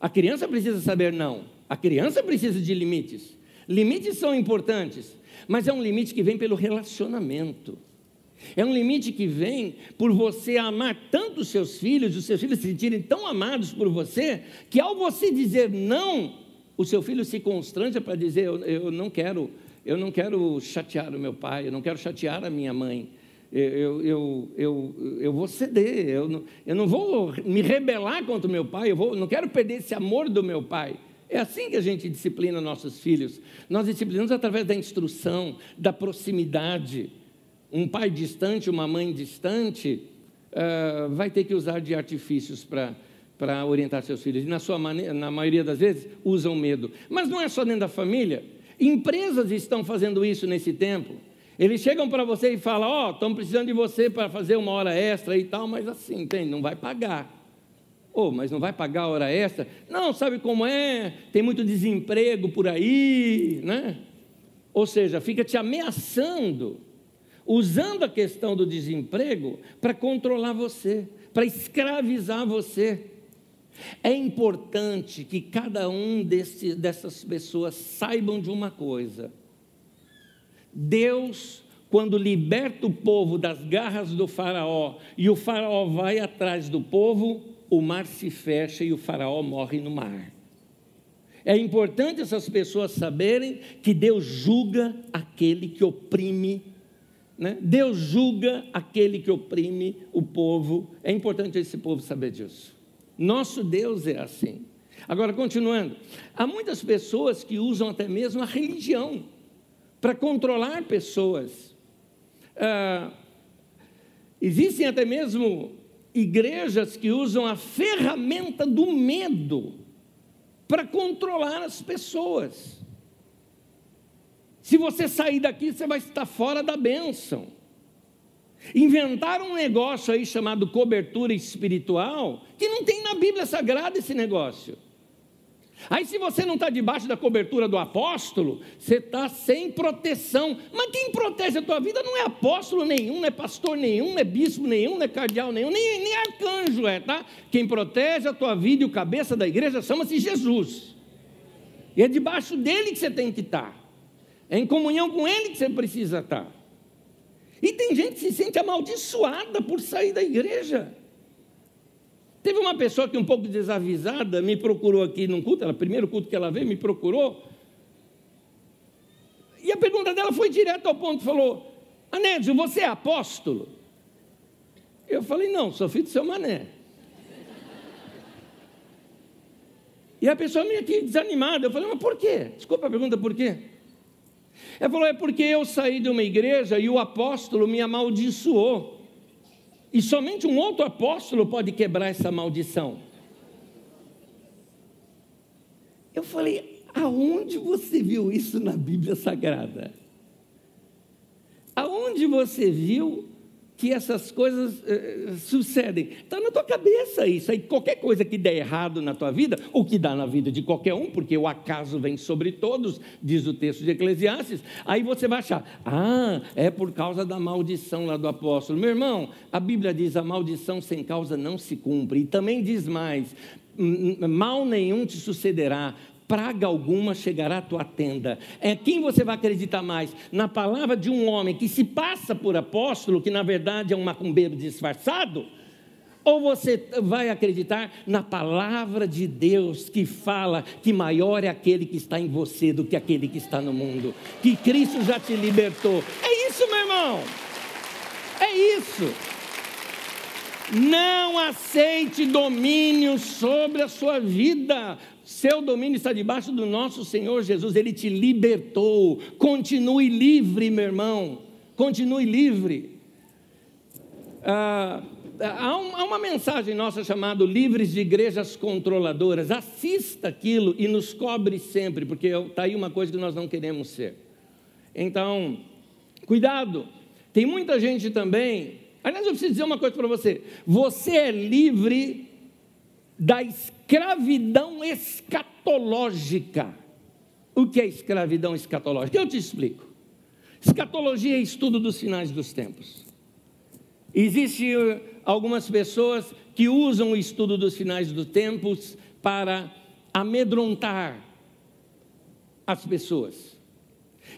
A 0.00 0.08
criança 0.08 0.48
precisa 0.48 0.80
saber 0.80 1.12
não. 1.12 1.44
A 1.68 1.76
criança 1.76 2.22
precisa 2.22 2.58
de 2.60 2.72
limites. 2.72 3.36
Limites 3.68 4.16
são 4.16 4.34
importantes, 4.34 5.14
mas 5.46 5.68
é 5.68 5.72
um 5.72 5.82
limite 5.82 6.14
que 6.14 6.22
vem 6.22 6.38
pelo 6.38 6.54
relacionamento. 6.54 7.76
É 8.54 8.64
um 8.64 8.72
limite 8.72 9.12
que 9.12 9.26
vem 9.26 9.76
por 9.98 10.12
você 10.12 10.56
amar 10.56 10.96
tanto 11.10 11.40
os 11.40 11.48
seus 11.48 11.78
filhos, 11.78 12.16
os 12.16 12.24
seus 12.24 12.40
filhos 12.40 12.58
se 12.58 12.68
sentirem 12.68 13.02
tão 13.02 13.26
amados 13.26 13.72
por 13.72 13.88
você, 13.88 14.42
que 14.70 14.80
ao 14.80 14.94
você 14.94 15.32
dizer 15.32 15.70
não, 15.70 16.34
o 16.76 16.84
seu 16.84 17.02
filho 17.02 17.24
se 17.24 17.40
constrange 17.40 18.00
para 18.00 18.14
dizer: 18.14 18.44
eu, 18.44 18.58
eu, 18.64 18.90
não 18.90 19.10
quero, 19.10 19.50
eu 19.84 19.96
não 19.96 20.10
quero 20.10 20.60
chatear 20.60 21.14
o 21.14 21.18
meu 21.18 21.34
pai, 21.34 21.68
eu 21.68 21.72
não 21.72 21.82
quero 21.82 21.98
chatear 21.98 22.44
a 22.44 22.50
minha 22.50 22.72
mãe. 22.72 23.08
Eu, 23.52 24.02
eu, 24.02 24.50
eu, 24.56 24.94
eu, 25.20 25.32
vou 25.32 25.46
ceder, 25.46 26.08
eu 26.08 26.28
não, 26.28 26.44
eu 26.66 26.74
não 26.74 26.86
vou 26.86 27.32
me 27.44 27.62
rebelar 27.62 28.24
contra 28.24 28.48
o 28.48 28.50
meu 28.50 28.64
pai, 28.64 28.90
eu 28.90 28.96
vou, 28.96 29.14
não 29.14 29.28
quero 29.28 29.48
perder 29.48 29.74
esse 29.74 29.94
amor 29.94 30.28
do 30.28 30.42
meu 30.42 30.62
pai. 30.62 30.96
É 31.28 31.38
assim 31.38 31.70
que 31.70 31.76
a 31.76 31.80
gente 31.80 32.08
disciplina 32.08 32.60
nossos 32.60 33.00
filhos. 33.00 33.40
Nós 33.70 33.86
disciplinamos 33.86 34.32
através 34.32 34.66
da 34.66 34.74
instrução, 34.74 35.56
da 35.78 35.92
proximidade 35.92 37.10
um 37.70 37.86
pai 37.86 38.10
distante, 38.10 38.70
uma 38.70 38.86
mãe 38.86 39.12
distante, 39.12 40.02
uh, 40.52 41.14
vai 41.14 41.30
ter 41.30 41.44
que 41.44 41.54
usar 41.54 41.80
de 41.80 41.94
artifícios 41.94 42.64
para 42.64 42.94
orientar 43.66 44.02
seus 44.02 44.22
filhos. 44.22 44.44
E 44.44 44.46
na, 44.46 44.58
sua 44.58 44.78
maneira, 44.78 45.12
na 45.12 45.30
maioria 45.30 45.62
das 45.62 45.78
vezes, 45.78 46.08
usam 46.24 46.54
medo. 46.54 46.90
Mas 47.08 47.28
não 47.28 47.40
é 47.40 47.48
só 47.48 47.64
dentro 47.64 47.80
da 47.80 47.88
família. 47.88 48.44
Empresas 48.78 49.50
estão 49.50 49.84
fazendo 49.84 50.24
isso 50.24 50.46
nesse 50.46 50.72
tempo. 50.72 51.14
Eles 51.58 51.80
chegam 51.80 52.08
para 52.08 52.24
você 52.24 52.54
e 52.54 52.58
falam: 52.58 52.88
Ó, 52.88 53.08
oh, 53.08 53.10
estão 53.12 53.34
precisando 53.34 53.66
de 53.66 53.72
você 53.72 54.10
para 54.10 54.28
fazer 54.28 54.56
uma 54.56 54.72
hora 54.72 54.94
extra 54.94 55.36
e 55.36 55.44
tal, 55.44 55.66
mas 55.66 55.88
assim, 55.88 56.22
entende? 56.22 56.50
Não 56.50 56.60
vai 56.60 56.76
pagar. 56.76 57.34
Oh, 58.12 58.30
mas 58.30 58.50
não 58.50 58.58
vai 58.58 58.72
pagar 58.72 59.02
a 59.02 59.08
hora 59.08 59.30
extra? 59.30 59.66
Não, 59.88 60.12
sabe 60.12 60.38
como 60.38 60.64
é? 60.64 61.12
Tem 61.32 61.42
muito 61.42 61.64
desemprego 61.64 62.48
por 62.48 62.66
aí, 62.66 63.60
né? 63.62 63.98
Ou 64.72 64.86
seja, 64.86 65.20
fica 65.20 65.44
te 65.44 65.56
ameaçando 65.56 66.80
usando 67.46 68.02
a 68.02 68.08
questão 68.08 68.56
do 68.56 68.66
desemprego 68.66 69.58
para 69.80 69.94
controlar 69.94 70.52
você, 70.52 71.08
para 71.32 71.44
escravizar 71.44 72.44
você. 72.44 73.04
É 74.02 74.12
importante 74.12 75.24
que 75.24 75.40
cada 75.40 75.88
um 75.88 76.22
desse, 76.22 76.74
dessas 76.74 77.24
pessoas 77.24 77.74
saibam 77.74 78.40
de 78.40 78.50
uma 78.50 78.70
coisa: 78.70 79.32
Deus, 80.72 81.62
quando 81.90 82.18
liberta 82.18 82.86
o 82.86 82.92
povo 82.92 83.38
das 83.38 83.62
garras 83.64 84.10
do 84.10 84.26
Faraó 84.26 84.96
e 85.16 85.28
o 85.28 85.36
Faraó 85.36 85.86
vai 85.86 86.18
atrás 86.18 86.68
do 86.68 86.80
povo, 86.80 87.42
o 87.68 87.80
mar 87.80 88.06
se 88.06 88.30
fecha 88.30 88.84
e 88.84 88.92
o 88.92 88.98
Faraó 88.98 89.42
morre 89.42 89.80
no 89.80 89.90
mar. 89.90 90.32
É 91.44 91.56
importante 91.56 92.20
essas 92.20 92.48
pessoas 92.48 92.90
saberem 92.90 93.60
que 93.82 93.94
Deus 93.94 94.24
julga 94.24 94.96
aquele 95.12 95.68
que 95.68 95.84
oprime 95.84 96.76
né? 97.38 97.58
Deus 97.60 97.98
julga 97.98 98.64
aquele 98.72 99.18
que 99.18 99.30
oprime 99.30 99.96
o 100.12 100.22
povo. 100.22 100.90
É 101.02 101.12
importante 101.12 101.58
esse 101.58 101.76
povo 101.76 102.00
saber 102.00 102.30
disso. 102.30 102.75
Nosso 103.18 103.64
Deus 103.64 104.06
é 104.06 104.18
assim. 104.18 104.66
Agora, 105.08 105.32
continuando, 105.32 105.96
há 106.34 106.46
muitas 106.46 106.82
pessoas 106.82 107.44
que 107.44 107.58
usam 107.58 107.90
até 107.90 108.08
mesmo 108.08 108.42
a 108.42 108.46
religião 108.46 109.24
para 110.00 110.14
controlar 110.14 110.82
pessoas. 110.84 111.74
Ah, 112.56 113.12
existem 114.40 114.86
até 114.86 115.04
mesmo 115.04 115.72
igrejas 116.14 116.96
que 116.96 117.10
usam 117.10 117.46
a 117.46 117.56
ferramenta 117.56 118.66
do 118.66 118.92
medo 118.92 119.74
para 120.66 120.86
controlar 120.86 121.64
as 121.64 121.80
pessoas. 121.82 122.80
Se 124.60 124.76
você 124.76 125.06
sair 125.06 125.38
daqui, 125.38 125.72
você 125.72 125.86
vai 125.86 125.98
estar 125.98 126.26
fora 126.26 126.62
da 126.62 126.76
bênção. 126.76 127.55
Inventaram 128.74 129.50
um 129.50 129.54
negócio 129.54 130.12
aí 130.12 130.26
chamado 130.26 130.66
cobertura 130.66 131.32
espiritual, 131.32 132.44
que 132.58 132.68
não 132.68 132.84
tem 132.84 133.02
na 133.02 133.14
Bíblia 133.14 133.46
Sagrada 133.46 133.98
esse 133.98 134.14
negócio. 134.14 134.76
Aí, 135.90 136.04
se 136.06 136.18
você 136.18 136.44
não 136.44 136.54
está 136.54 136.70
debaixo 136.70 137.06
da 137.06 137.16
cobertura 137.16 137.68
do 137.68 137.76
apóstolo, 137.76 138.60
você 138.78 138.96
está 138.96 139.28
sem 139.28 139.70
proteção. 139.70 140.56
Mas 140.72 140.90
quem 140.90 141.12
protege 141.12 141.58
a 141.58 141.62
tua 141.62 141.78
vida 141.78 142.02
não 142.02 142.16
é 142.16 142.22
apóstolo 142.22 142.84
nenhum, 142.84 143.20
não 143.20 143.26
é 143.26 143.30
pastor 143.30 143.76
nenhum, 143.76 144.12
não 144.12 144.18
é 144.18 144.24
bispo 144.24 144.66
nenhum, 144.66 144.96
não 144.96 145.04
é 145.04 145.08
cardeal 145.08 145.52
nenhum, 145.52 145.70
nem, 145.70 146.00
nem 146.00 146.16
arcanjo 146.16 146.86
é, 146.86 146.98
tá? 146.98 147.24
Quem 147.50 147.68
protege 147.68 148.26
a 148.26 148.32
tua 148.32 148.54
vida 148.54 148.82
e 148.82 148.86
o 148.86 148.90
cabeça 148.90 149.36
da 149.36 149.46
igreja 149.46 149.82
chama-se 149.82 150.18
Jesus. 150.18 150.96
E 151.96 152.02
é 152.02 152.08
debaixo 152.08 152.56
dele 152.56 152.90
que 152.90 152.98
você 152.98 153.10
tem 153.10 153.30
que 153.30 153.40
estar. 153.40 153.70
Tá. 153.70 153.86
É 154.48 154.58
em 154.58 154.66
comunhão 154.66 155.10
com 155.10 155.26
Ele 155.26 155.50
que 155.50 155.56
você 155.56 155.68
precisa 155.68 156.20
estar. 156.20 156.46
E 157.62 157.72
tem 157.72 157.94
gente 157.94 158.14
que 158.14 158.20
se 158.20 158.32
sente 158.32 158.58
amaldiçoada 158.58 159.62
por 159.62 159.80
sair 159.80 160.12
da 160.12 160.22
igreja. 160.22 160.94
Teve 162.42 162.58
uma 162.58 162.76
pessoa 162.76 163.08
que, 163.08 163.16
um 163.16 163.24
pouco 163.24 163.48
desavisada, 163.48 164.40
me 164.40 164.56
procurou 164.56 165.02
aqui 165.02 165.26
num 165.26 165.42
culto, 165.42 165.68
o 165.68 165.74
primeiro 165.74 166.06
culto 166.06 166.28
que 166.28 166.36
ela 166.36 166.50
veio, 166.50 166.66
me 166.66 166.76
procurou. 166.76 167.42
E 169.62 169.72
a 169.72 169.76
pergunta 169.76 170.14
dela 170.14 170.32
foi 170.32 170.48
direto 170.48 170.86
ao 170.86 170.94
ponto: 170.94 171.24
falou, 171.24 171.74
Anédio, 172.12 172.54
você 172.54 172.80
é 172.80 172.86
apóstolo? 172.86 173.68
Eu 175.08 175.22
falei, 175.22 175.50
não, 175.50 175.72
sou 175.72 175.88
filho 175.88 176.04
do 176.04 176.10
seu 176.10 176.24
mané. 176.24 176.66
E 180.20 180.28
a 180.28 180.36
pessoa 180.36 180.64
meio 180.64 180.84
que 180.84 181.02
desanimada, 181.02 181.66
eu 181.66 181.70
falei, 181.70 181.88
mas 181.88 181.98
por 181.98 182.16
quê? 182.16 182.52
Desculpa 182.56 182.86
a 182.86 182.90
pergunta, 182.90 183.16
por 183.16 183.34
quê? 183.34 183.58
Ele 184.80 184.90
falou: 184.90 185.06
é 185.06 185.12
porque 185.12 185.42
eu 185.42 185.64
saí 185.64 186.00
de 186.00 186.08
uma 186.08 186.22
igreja 186.22 186.78
e 186.78 186.88
o 186.88 186.98
apóstolo 186.98 187.66
me 187.66 187.80
amaldiçoou. 187.80 189.00
E 189.92 190.02
somente 190.02 190.46
um 190.46 190.58
outro 190.58 190.84
apóstolo 190.84 191.46
pode 191.46 191.72
quebrar 191.72 192.08
essa 192.08 192.30
maldição. 192.30 192.98
Eu 196.14 196.22
falei: 196.22 196.82
aonde 196.94 197.58
você 197.58 198.02
viu 198.02 198.32
isso 198.32 198.58
na 198.60 198.76
Bíblia 198.76 199.14
Sagrada? 199.14 199.92
Aonde 201.74 202.26
você 202.26 202.70
viu 202.70 203.35
que 203.76 203.92
essas 203.92 204.30
coisas 204.30 204.74
uh, 204.80 205.36
sucedem. 205.38 206.10
Está 206.24 206.40
na 206.40 206.50
tua 206.50 206.64
cabeça 206.64 207.26
isso. 207.26 207.50
Aí 207.50 207.58
qualquer 207.58 207.96
coisa 207.96 208.24
que 208.24 208.38
der 208.38 208.56
errado 208.56 209.02
na 209.02 209.14
tua 209.14 209.30
vida, 209.30 209.58
ou 209.72 209.84
que 209.84 209.98
dá 209.98 210.14
na 210.14 210.26
vida 210.26 210.50
de 210.50 210.62
qualquer 210.62 210.94
um, 210.94 211.10
porque 211.10 211.36
o 211.36 211.46
acaso 211.46 211.98
vem 211.98 212.16
sobre 212.16 212.52
todos, 212.52 213.00
diz 213.22 213.46
o 213.46 213.54
texto 213.54 213.84
de 213.84 213.90
Eclesiastes, 213.90 214.62
aí 214.84 215.02
você 215.02 215.28
vai 215.28 215.40
achar, 215.40 215.80
ah, 215.84 216.40
é 216.54 216.70
por 216.70 216.92
causa 216.92 217.24
da 217.24 217.38
maldição 217.38 218.06
lá 218.06 218.16
do 218.16 218.28
apóstolo. 218.28 218.78
Meu 218.78 218.90
irmão, 218.90 219.30
a 219.52 219.60
Bíblia 219.60 219.92
diz: 219.92 220.16
a 220.16 220.22
maldição 220.22 220.80
sem 220.80 221.04
causa 221.04 221.36
não 221.36 221.58
se 221.58 221.76
cumpre. 221.76 222.20
E 222.20 222.26
também 222.26 222.62
diz 222.62 222.88
mais: 222.88 223.34
mal 224.28 224.64
nenhum 224.64 225.04
te 225.04 225.16
sucederá, 225.16 225.94
praga 226.26 226.66
alguma 226.66 227.14
chegará 227.14 227.58
à 227.58 227.62
tua 227.62 227.84
tenda. 227.84 228.38
É 228.60 228.74
quem 228.74 229.00
você 229.00 229.24
vai 229.24 229.34
acreditar 229.34 229.82
mais? 229.82 230.14
Na 230.30 230.48
palavra 230.48 230.96
de 230.96 231.10
um 231.10 231.28
homem 231.28 231.54
que 231.54 231.68
se 231.68 231.84
passa 231.84 232.34
por 232.34 232.56
apóstolo, 232.56 233.20
que 233.20 233.30
na 233.30 233.42
verdade 233.42 233.94
é 233.94 233.96
um 233.96 234.04
macumbeiro 234.04 234.56
disfarçado? 234.56 235.46
Ou 236.24 236.40
você 236.40 236.88
vai 237.02 237.30
acreditar 237.30 237.92
na 238.04 238.20
palavra 238.20 239.06
de 239.06 239.28
Deus 239.28 239.88
que 239.88 240.04
fala 240.04 240.64
que 240.82 240.92
maior 240.92 241.44
é 241.44 241.48
aquele 241.48 241.86
que 241.86 241.96
está 241.96 242.18
em 242.18 242.26
você 242.26 242.72
do 242.72 242.84
que 242.84 242.96
aquele 242.96 243.28
que 243.28 243.38
está 243.38 243.60
no 243.60 243.72
mundo, 243.72 244.12
que 244.42 244.56
Cristo 244.56 245.02
já 245.04 245.20
te 245.20 245.36
libertou? 245.36 246.02
É 246.24 246.48
isso, 246.48 246.66
meu 246.66 246.78
irmão. 246.80 247.20
É 248.40 248.56
isso. 248.76 249.35
Não 250.72 251.38
aceite 251.38 252.26
domínio 252.26 253.18
sobre 253.18 253.82
a 253.82 253.88
sua 253.88 254.18
vida. 254.18 254.98
Seu 255.24 255.62
domínio 255.62 255.96
está 255.96 256.12
debaixo 256.12 256.50
do 256.52 256.66
nosso 256.66 257.04
Senhor 257.04 257.42
Jesus, 257.42 257.76
ele 257.76 257.92
te 257.92 258.08
libertou. 258.08 259.20
Continue 259.38 260.08
livre, 260.08 260.70
meu 260.70 260.84
irmão. 260.84 261.42
Continue 261.76 262.24
livre. 262.24 262.98
Ah, 264.42 265.02
há, 265.40 265.76
uma 265.76 266.18
mensagem 266.18 266.74
nossa 266.74 267.04
chamada 267.04 267.44
Livres 267.44 267.92
de 267.92 268.00
Igrejas 268.00 268.56
Controladoras. 268.56 269.50
Assista 269.50 270.28
aquilo 270.28 270.74
e 270.78 270.88
nos 270.88 271.12
cobre 271.12 271.58
sempre, 271.58 272.04
porque 272.04 272.28
está 272.28 272.62
aí 272.62 272.74
uma 272.74 272.90
coisa 272.90 273.12
que 273.12 273.18
nós 273.18 273.34
não 273.34 273.46
queremos 273.46 273.88
ser. 273.88 274.14
Então, 274.94 275.58
cuidado. 276.24 276.88
Tem 277.32 277.44
muita 277.44 277.78
gente 277.78 278.10
também. 278.10 278.85
Aliás, 279.06 279.24
eu 279.24 279.30
preciso 279.30 279.52
dizer 279.52 279.62
uma 279.62 279.78
coisa 279.78 279.94
para 279.94 280.08
você. 280.08 280.42
Você 280.66 281.16
é 281.16 281.30
livre 281.30 282.28
da 283.16 283.40
escravidão 283.40 284.82
escatológica. 284.82 286.74
O 287.54 287.68
que 287.68 287.80
é 287.80 287.86
escravidão 287.86 288.52
escatológica? 288.52 289.16
Eu 289.16 289.28
te 289.28 289.36
explico. 289.36 289.86
Escatologia 290.60 291.36
é 291.36 291.40
estudo 291.40 291.78
dos 291.78 292.00
finais 292.00 292.32
dos 292.32 292.52
tempos. 292.52 293.06
Existem 294.12 294.76
uh, 294.76 295.00
algumas 295.24 295.70
pessoas 295.70 296.34
que 296.52 296.68
usam 296.68 297.12
o 297.12 297.16
estudo 297.16 297.56
dos 297.56 297.76
finais 297.76 298.10
dos 298.10 298.26
tempos 298.26 298.98
para 299.22 299.72
amedrontar 300.12 301.24
as 302.66 302.84
pessoas. 302.84 303.56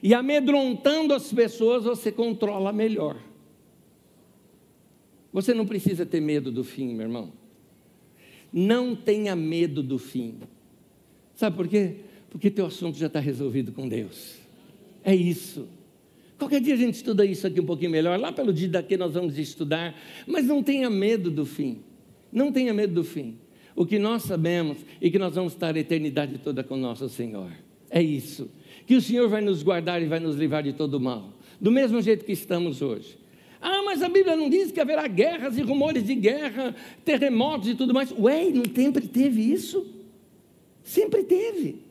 E 0.03 0.13
amedrontando 0.13 1.15
as 1.15 1.33
pessoas, 1.33 1.85
você 1.85 2.13
controla 2.13 2.71
melhor. 2.71 3.28
Você 5.33 5.53
não 5.53 5.67
precisa 5.67 6.07
ter 6.07 6.21
medo 6.21 6.51
do 6.51 6.65
fim, 6.65 6.95
meu 6.95 7.07
irmão. 7.07 7.33
Não 8.53 8.97
tenha 8.97 9.37
medo 9.37 9.83
do 9.83 9.99
fim. 9.99 10.37
Sabe 11.35 11.57
por 11.57 11.69
quê? 11.69 11.97
Porque 12.31 12.51
teu 12.51 12.67
assunto 12.67 12.99
já 12.99 13.07
está 13.07 13.21
resolvido 13.21 13.73
com 13.73 13.89
Deus. 13.89 14.37
É 15.05 15.15
isso. 15.15 15.69
Qualquer 16.39 16.61
dia 16.61 16.75
a 16.75 16.77
gente 16.77 16.95
estuda 16.95 17.25
isso 17.25 17.47
aqui 17.47 17.61
um 17.61 17.67
pouquinho 17.67 17.91
melhor. 17.91 18.19
Lá 18.19 18.33
pelo 18.33 18.53
dia 18.53 18.69
daqui 18.69 18.97
nós 18.97 19.15
vamos 19.15 19.39
estudar. 19.39 19.95
Mas 20.27 20.47
não 20.47 20.63
tenha 20.63 20.89
medo 20.89 21.31
do 21.31 21.45
fim. 21.45 21.81
Não 22.33 22.51
tenha 22.53 22.73
medo 22.73 22.95
do 22.95 23.05
fim. 23.05 23.39
O 23.77 23.87
que 23.87 23.99
nós 23.99 24.23
sabemos 24.23 24.79
e 25.01 25.11
que 25.11 25.19
nós 25.19 25.35
vamos 25.35 25.53
estar 25.53 25.75
a 25.77 25.79
eternidade 25.79 26.39
toda 26.39 26.65
com 26.65 26.77
nosso 26.77 27.09
Senhor. 27.09 27.51
É 27.91 28.03
isso 28.03 28.51
que 28.89 28.97
o 28.97 29.03
Senhor 29.03 29.29
vai 29.29 29.43
nos 29.43 29.63
guardar 29.63 30.01
e 30.01 30.07
vai 30.07 30.19
nos 30.19 30.35
livrar 30.35 30.63
de 30.63 30.73
todo 30.73 30.99
mal, 30.99 31.35
do 31.61 31.71
mesmo 31.71 32.01
jeito 32.01 32.25
que 32.25 32.33
estamos 32.33 32.81
hoje. 32.81 33.19
Ah, 33.61 33.83
mas 33.85 34.03
a 34.03 34.09
Bíblia 34.09 34.37
não 34.37 34.49
diz 34.49 34.71
que 34.71 34.81
haverá 34.81 35.07
guerras 35.07 35.59
e 35.59 35.63
rumores 35.63 36.05
de 36.05 36.15
guerra, 36.15 36.75
terremotos 37.05 37.69
e 37.69 37.75
tudo 37.75 37.93
mais. 37.93 38.13
Ué, 38.13 38.51
não 38.51 38.65
sempre 38.75 39.09
teve 39.09 39.41
isso? 39.41 39.87
Sempre 40.83 41.25
teve. 41.25 41.89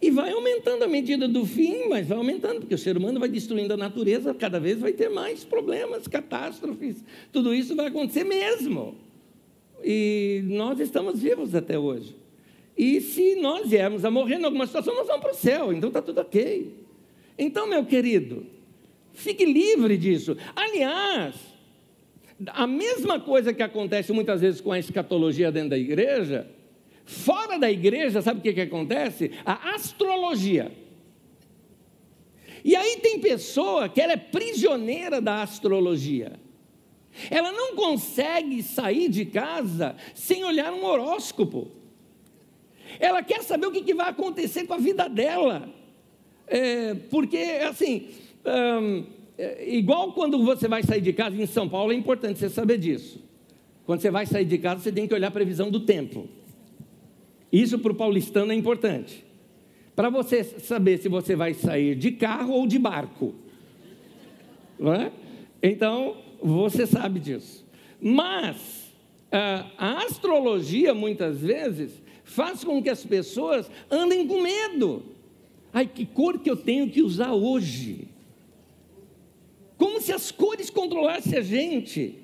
E 0.00 0.10
vai 0.10 0.30
aumentando 0.30 0.84
a 0.84 0.88
medida 0.88 1.26
do 1.26 1.44
fim, 1.44 1.88
mas 1.88 2.06
vai 2.06 2.16
aumentando, 2.16 2.60
porque 2.60 2.74
o 2.74 2.78
ser 2.78 2.96
humano 2.96 3.18
vai 3.18 3.28
destruindo 3.28 3.74
a 3.74 3.76
natureza, 3.76 4.32
cada 4.32 4.60
vez 4.60 4.78
vai 4.78 4.92
ter 4.92 5.08
mais 5.08 5.42
problemas, 5.44 6.06
catástrofes, 6.06 7.04
tudo 7.32 7.52
isso 7.52 7.74
vai 7.74 7.86
acontecer 7.86 8.22
mesmo. 8.22 8.94
E 9.82 10.42
nós 10.44 10.78
estamos 10.78 11.20
vivos 11.20 11.54
até 11.54 11.76
hoje. 11.76 12.14
E 12.76 13.00
se 13.00 13.34
nós 13.36 13.68
viermos 13.68 14.04
a 14.04 14.10
morrer 14.10 14.36
em 14.36 14.44
alguma 14.44 14.66
situação, 14.66 14.94
nós 14.94 15.08
vamos 15.08 15.22
para 15.22 15.32
o 15.32 15.36
céu, 15.36 15.72
então 15.72 15.88
está 15.88 16.00
tudo 16.00 16.20
ok. 16.20 16.72
Então, 17.36 17.66
meu 17.66 17.84
querido, 17.84 18.46
fique 19.12 19.44
livre 19.44 19.96
disso. 19.96 20.36
Aliás, 20.54 21.34
a 22.46 22.66
mesma 22.66 23.18
coisa 23.18 23.52
que 23.52 23.62
acontece 23.62 24.12
muitas 24.12 24.40
vezes 24.40 24.60
com 24.60 24.72
a 24.72 24.78
escatologia 24.78 25.50
dentro 25.50 25.70
da 25.70 25.78
igreja, 25.78 26.48
fora 27.04 27.58
da 27.58 27.70
igreja, 27.70 28.22
sabe 28.22 28.40
o 28.40 28.42
que, 28.42 28.52
que 28.52 28.60
acontece? 28.60 29.32
A 29.44 29.74
astrologia. 29.74 30.70
E 32.64 32.76
aí 32.76 32.98
tem 32.98 33.18
pessoa 33.18 33.88
que 33.88 34.00
ela 34.00 34.12
é 34.12 34.16
prisioneira 34.16 35.20
da 35.20 35.42
astrologia. 35.42 36.38
Ela 37.30 37.50
não 37.50 37.74
consegue 37.74 38.62
sair 38.62 39.08
de 39.08 39.24
casa 39.24 39.96
sem 40.14 40.44
olhar 40.44 40.72
um 40.72 40.84
horóscopo. 40.84 41.70
Ela 43.00 43.22
quer 43.22 43.42
saber 43.42 43.66
o 43.66 43.72
que, 43.72 43.94
vai 43.94 44.08
acontecer 44.08 44.66
com 44.66 44.74
a 44.74 44.78
vida 44.78 45.08
dela. 45.08 45.68
É, 46.46 46.94
porque, 46.94 47.36
assim, 47.68 48.08
é, 49.36 49.74
igual 49.74 50.12
quando 50.12 50.44
você 50.44 50.66
vai 50.66 50.82
sair 50.82 51.00
de 51.00 51.12
casa 51.12 51.40
em 51.40 51.46
São 51.46 51.68
Paulo, 51.68 51.92
é 51.92 51.94
importante 51.94 52.38
você 52.38 52.48
saber 52.48 52.78
disso. 52.78 53.22
Quando 53.86 54.00
você 54.00 54.10
vai 54.10 54.26
sair 54.26 54.44
de 54.44 54.58
casa, 54.58 54.82
você 54.82 54.92
tem 54.92 55.06
que 55.06 55.14
olhar 55.14 55.28
a 55.28 55.30
previsão 55.30 55.70
do 55.70 55.80
tempo. 55.80 56.28
Isso 57.52 57.78
para 57.78 57.92
o 57.92 57.94
paulistano 57.94 58.52
é 58.52 58.54
importante. 58.54 59.24
Para 59.96 60.10
você 60.10 60.44
saber 60.44 60.98
se 60.98 61.08
você 61.08 61.34
vai 61.34 61.54
sair 61.54 61.94
de 61.94 62.12
carro 62.12 62.52
ou 62.52 62.66
de 62.66 62.78
barco. 62.78 63.34
É? 64.80 65.10
Então, 65.62 66.16
você 66.42 66.86
sabe 66.86 67.18
disso. 67.18 67.66
Mas, 68.00 68.92
a 69.32 70.02
astrologia, 70.04 70.94
muitas 70.94 71.40
vezes, 71.40 72.02
faz 72.24 72.62
com 72.62 72.82
que 72.82 72.90
as 72.90 73.04
pessoas 73.04 73.70
andem 73.90 74.26
com 74.26 74.42
medo. 74.42 75.02
Ai, 75.72 75.86
que 75.86 76.04
cor 76.04 76.38
que 76.38 76.50
eu 76.50 76.56
tenho 76.56 76.90
que 76.90 77.02
usar 77.02 77.32
hoje? 77.32 78.08
Como 79.78 80.00
se 80.00 80.12
as 80.12 80.32
cores 80.32 80.68
controlassem 80.68 81.38
a 81.38 81.40
gente. 81.40 82.16